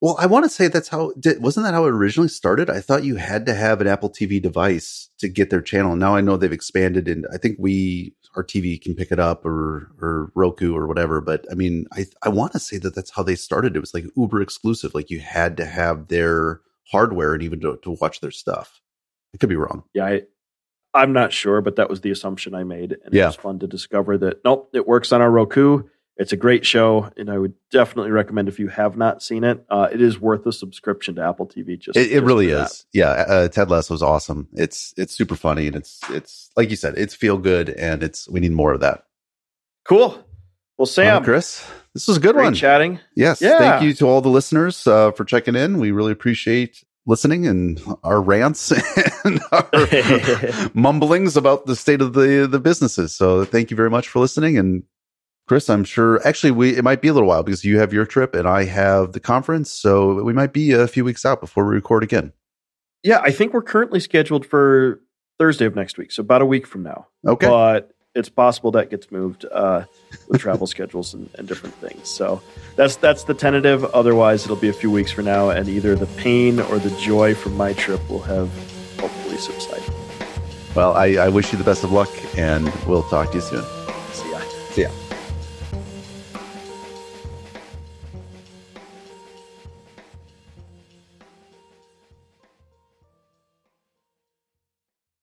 [0.00, 2.70] Well, I want to say that's how did, wasn't that how it originally started?
[2.70, 5.96] I thought you had to have an Apple TV device to get their channel.
[5.96, 9.44] Now I know they've expanded and I think we our TV can pick it up
[9.44, 13.10] or or Roku or whatever, but I mean, I I want to say that that's
[13.10, 13.74] how they started.
[13.74, 16.60] It was like Uber exclusive, like you had to have their
[16.92, 18.80] hardware and even to, to watch their stuff.
[19.34, 19.82] I could be wrong.
[19.94, 20.22] Yeah, I
[20.94, 23.24] I'm not sure, but that was the assumption I made and yeah.
[23.24, 25.82] it was fun to discover that nope, it works on our Roku
[26.18, 29.64] it's a great show, and I would definitely recommend if you have not seen it.
[29.70, 31.78] Uh, it is worth a subscription to Apple TV.
[31.78, 32.84] Just it, it just really is.
[32.92, 34.48] Yeah, uh, Ted Lasso is awesome.
[34.52, 38.28] It's it's super funny, and it's it's like you said, it's feel good, and it's
[38.28, 39.04] we need more of that.
[39.84, 40.22] Cool.
[40.76, 42.54] Well, Sam, Chris, This was a good one.
[42.54, 43.00] chatting.
[43.16, 43.40] Yes.
[43.40, 43.58] Yeah.
[43.58, 45.78] Thank you to all the listeners uh, for checking in.
[45.78, 48.70] We really appreciate listening and our rants
[49.24, 49.68] and our
[50.74, 53.14] mumblings about the state of the the businesses.
[53.14, 54.56] So thank you very much for listening.
[54.58, 54.84] And
[55.48, 58.04] Chris, I'm sure actually we it might be a little while because you have your
[58.04, 59.72] trip and I have the conference.
[59.72, 62.32] So we might be a few weeks out before we record again.
[63.02, 65.00] Yeah, I think we're currently scheduled for
[65.38, 67.06] Thursday of next week, so about a week from now.
[67.26, 67.46] Okay.
[67.46, 69.84] But it's possible that gets moved uh,
[70.28, 72.08] with travel schedules and, and different things.
[72.08, 72.42] So
[72.76, 73.84] that's that's the tentative.
[73.86, 77.34] Otherwise, it'll be a few weeks from now, and either the pain or the joy
[77.34, 78.50] from my trip will have
[79.00, 79.94] hopefully subsided.
[80.74, 83.64] Well, I, I wish you the best of luck and we'll talk to you soon.
[84.12, 84.40] See ya.
[84.70, 84.90] See ya.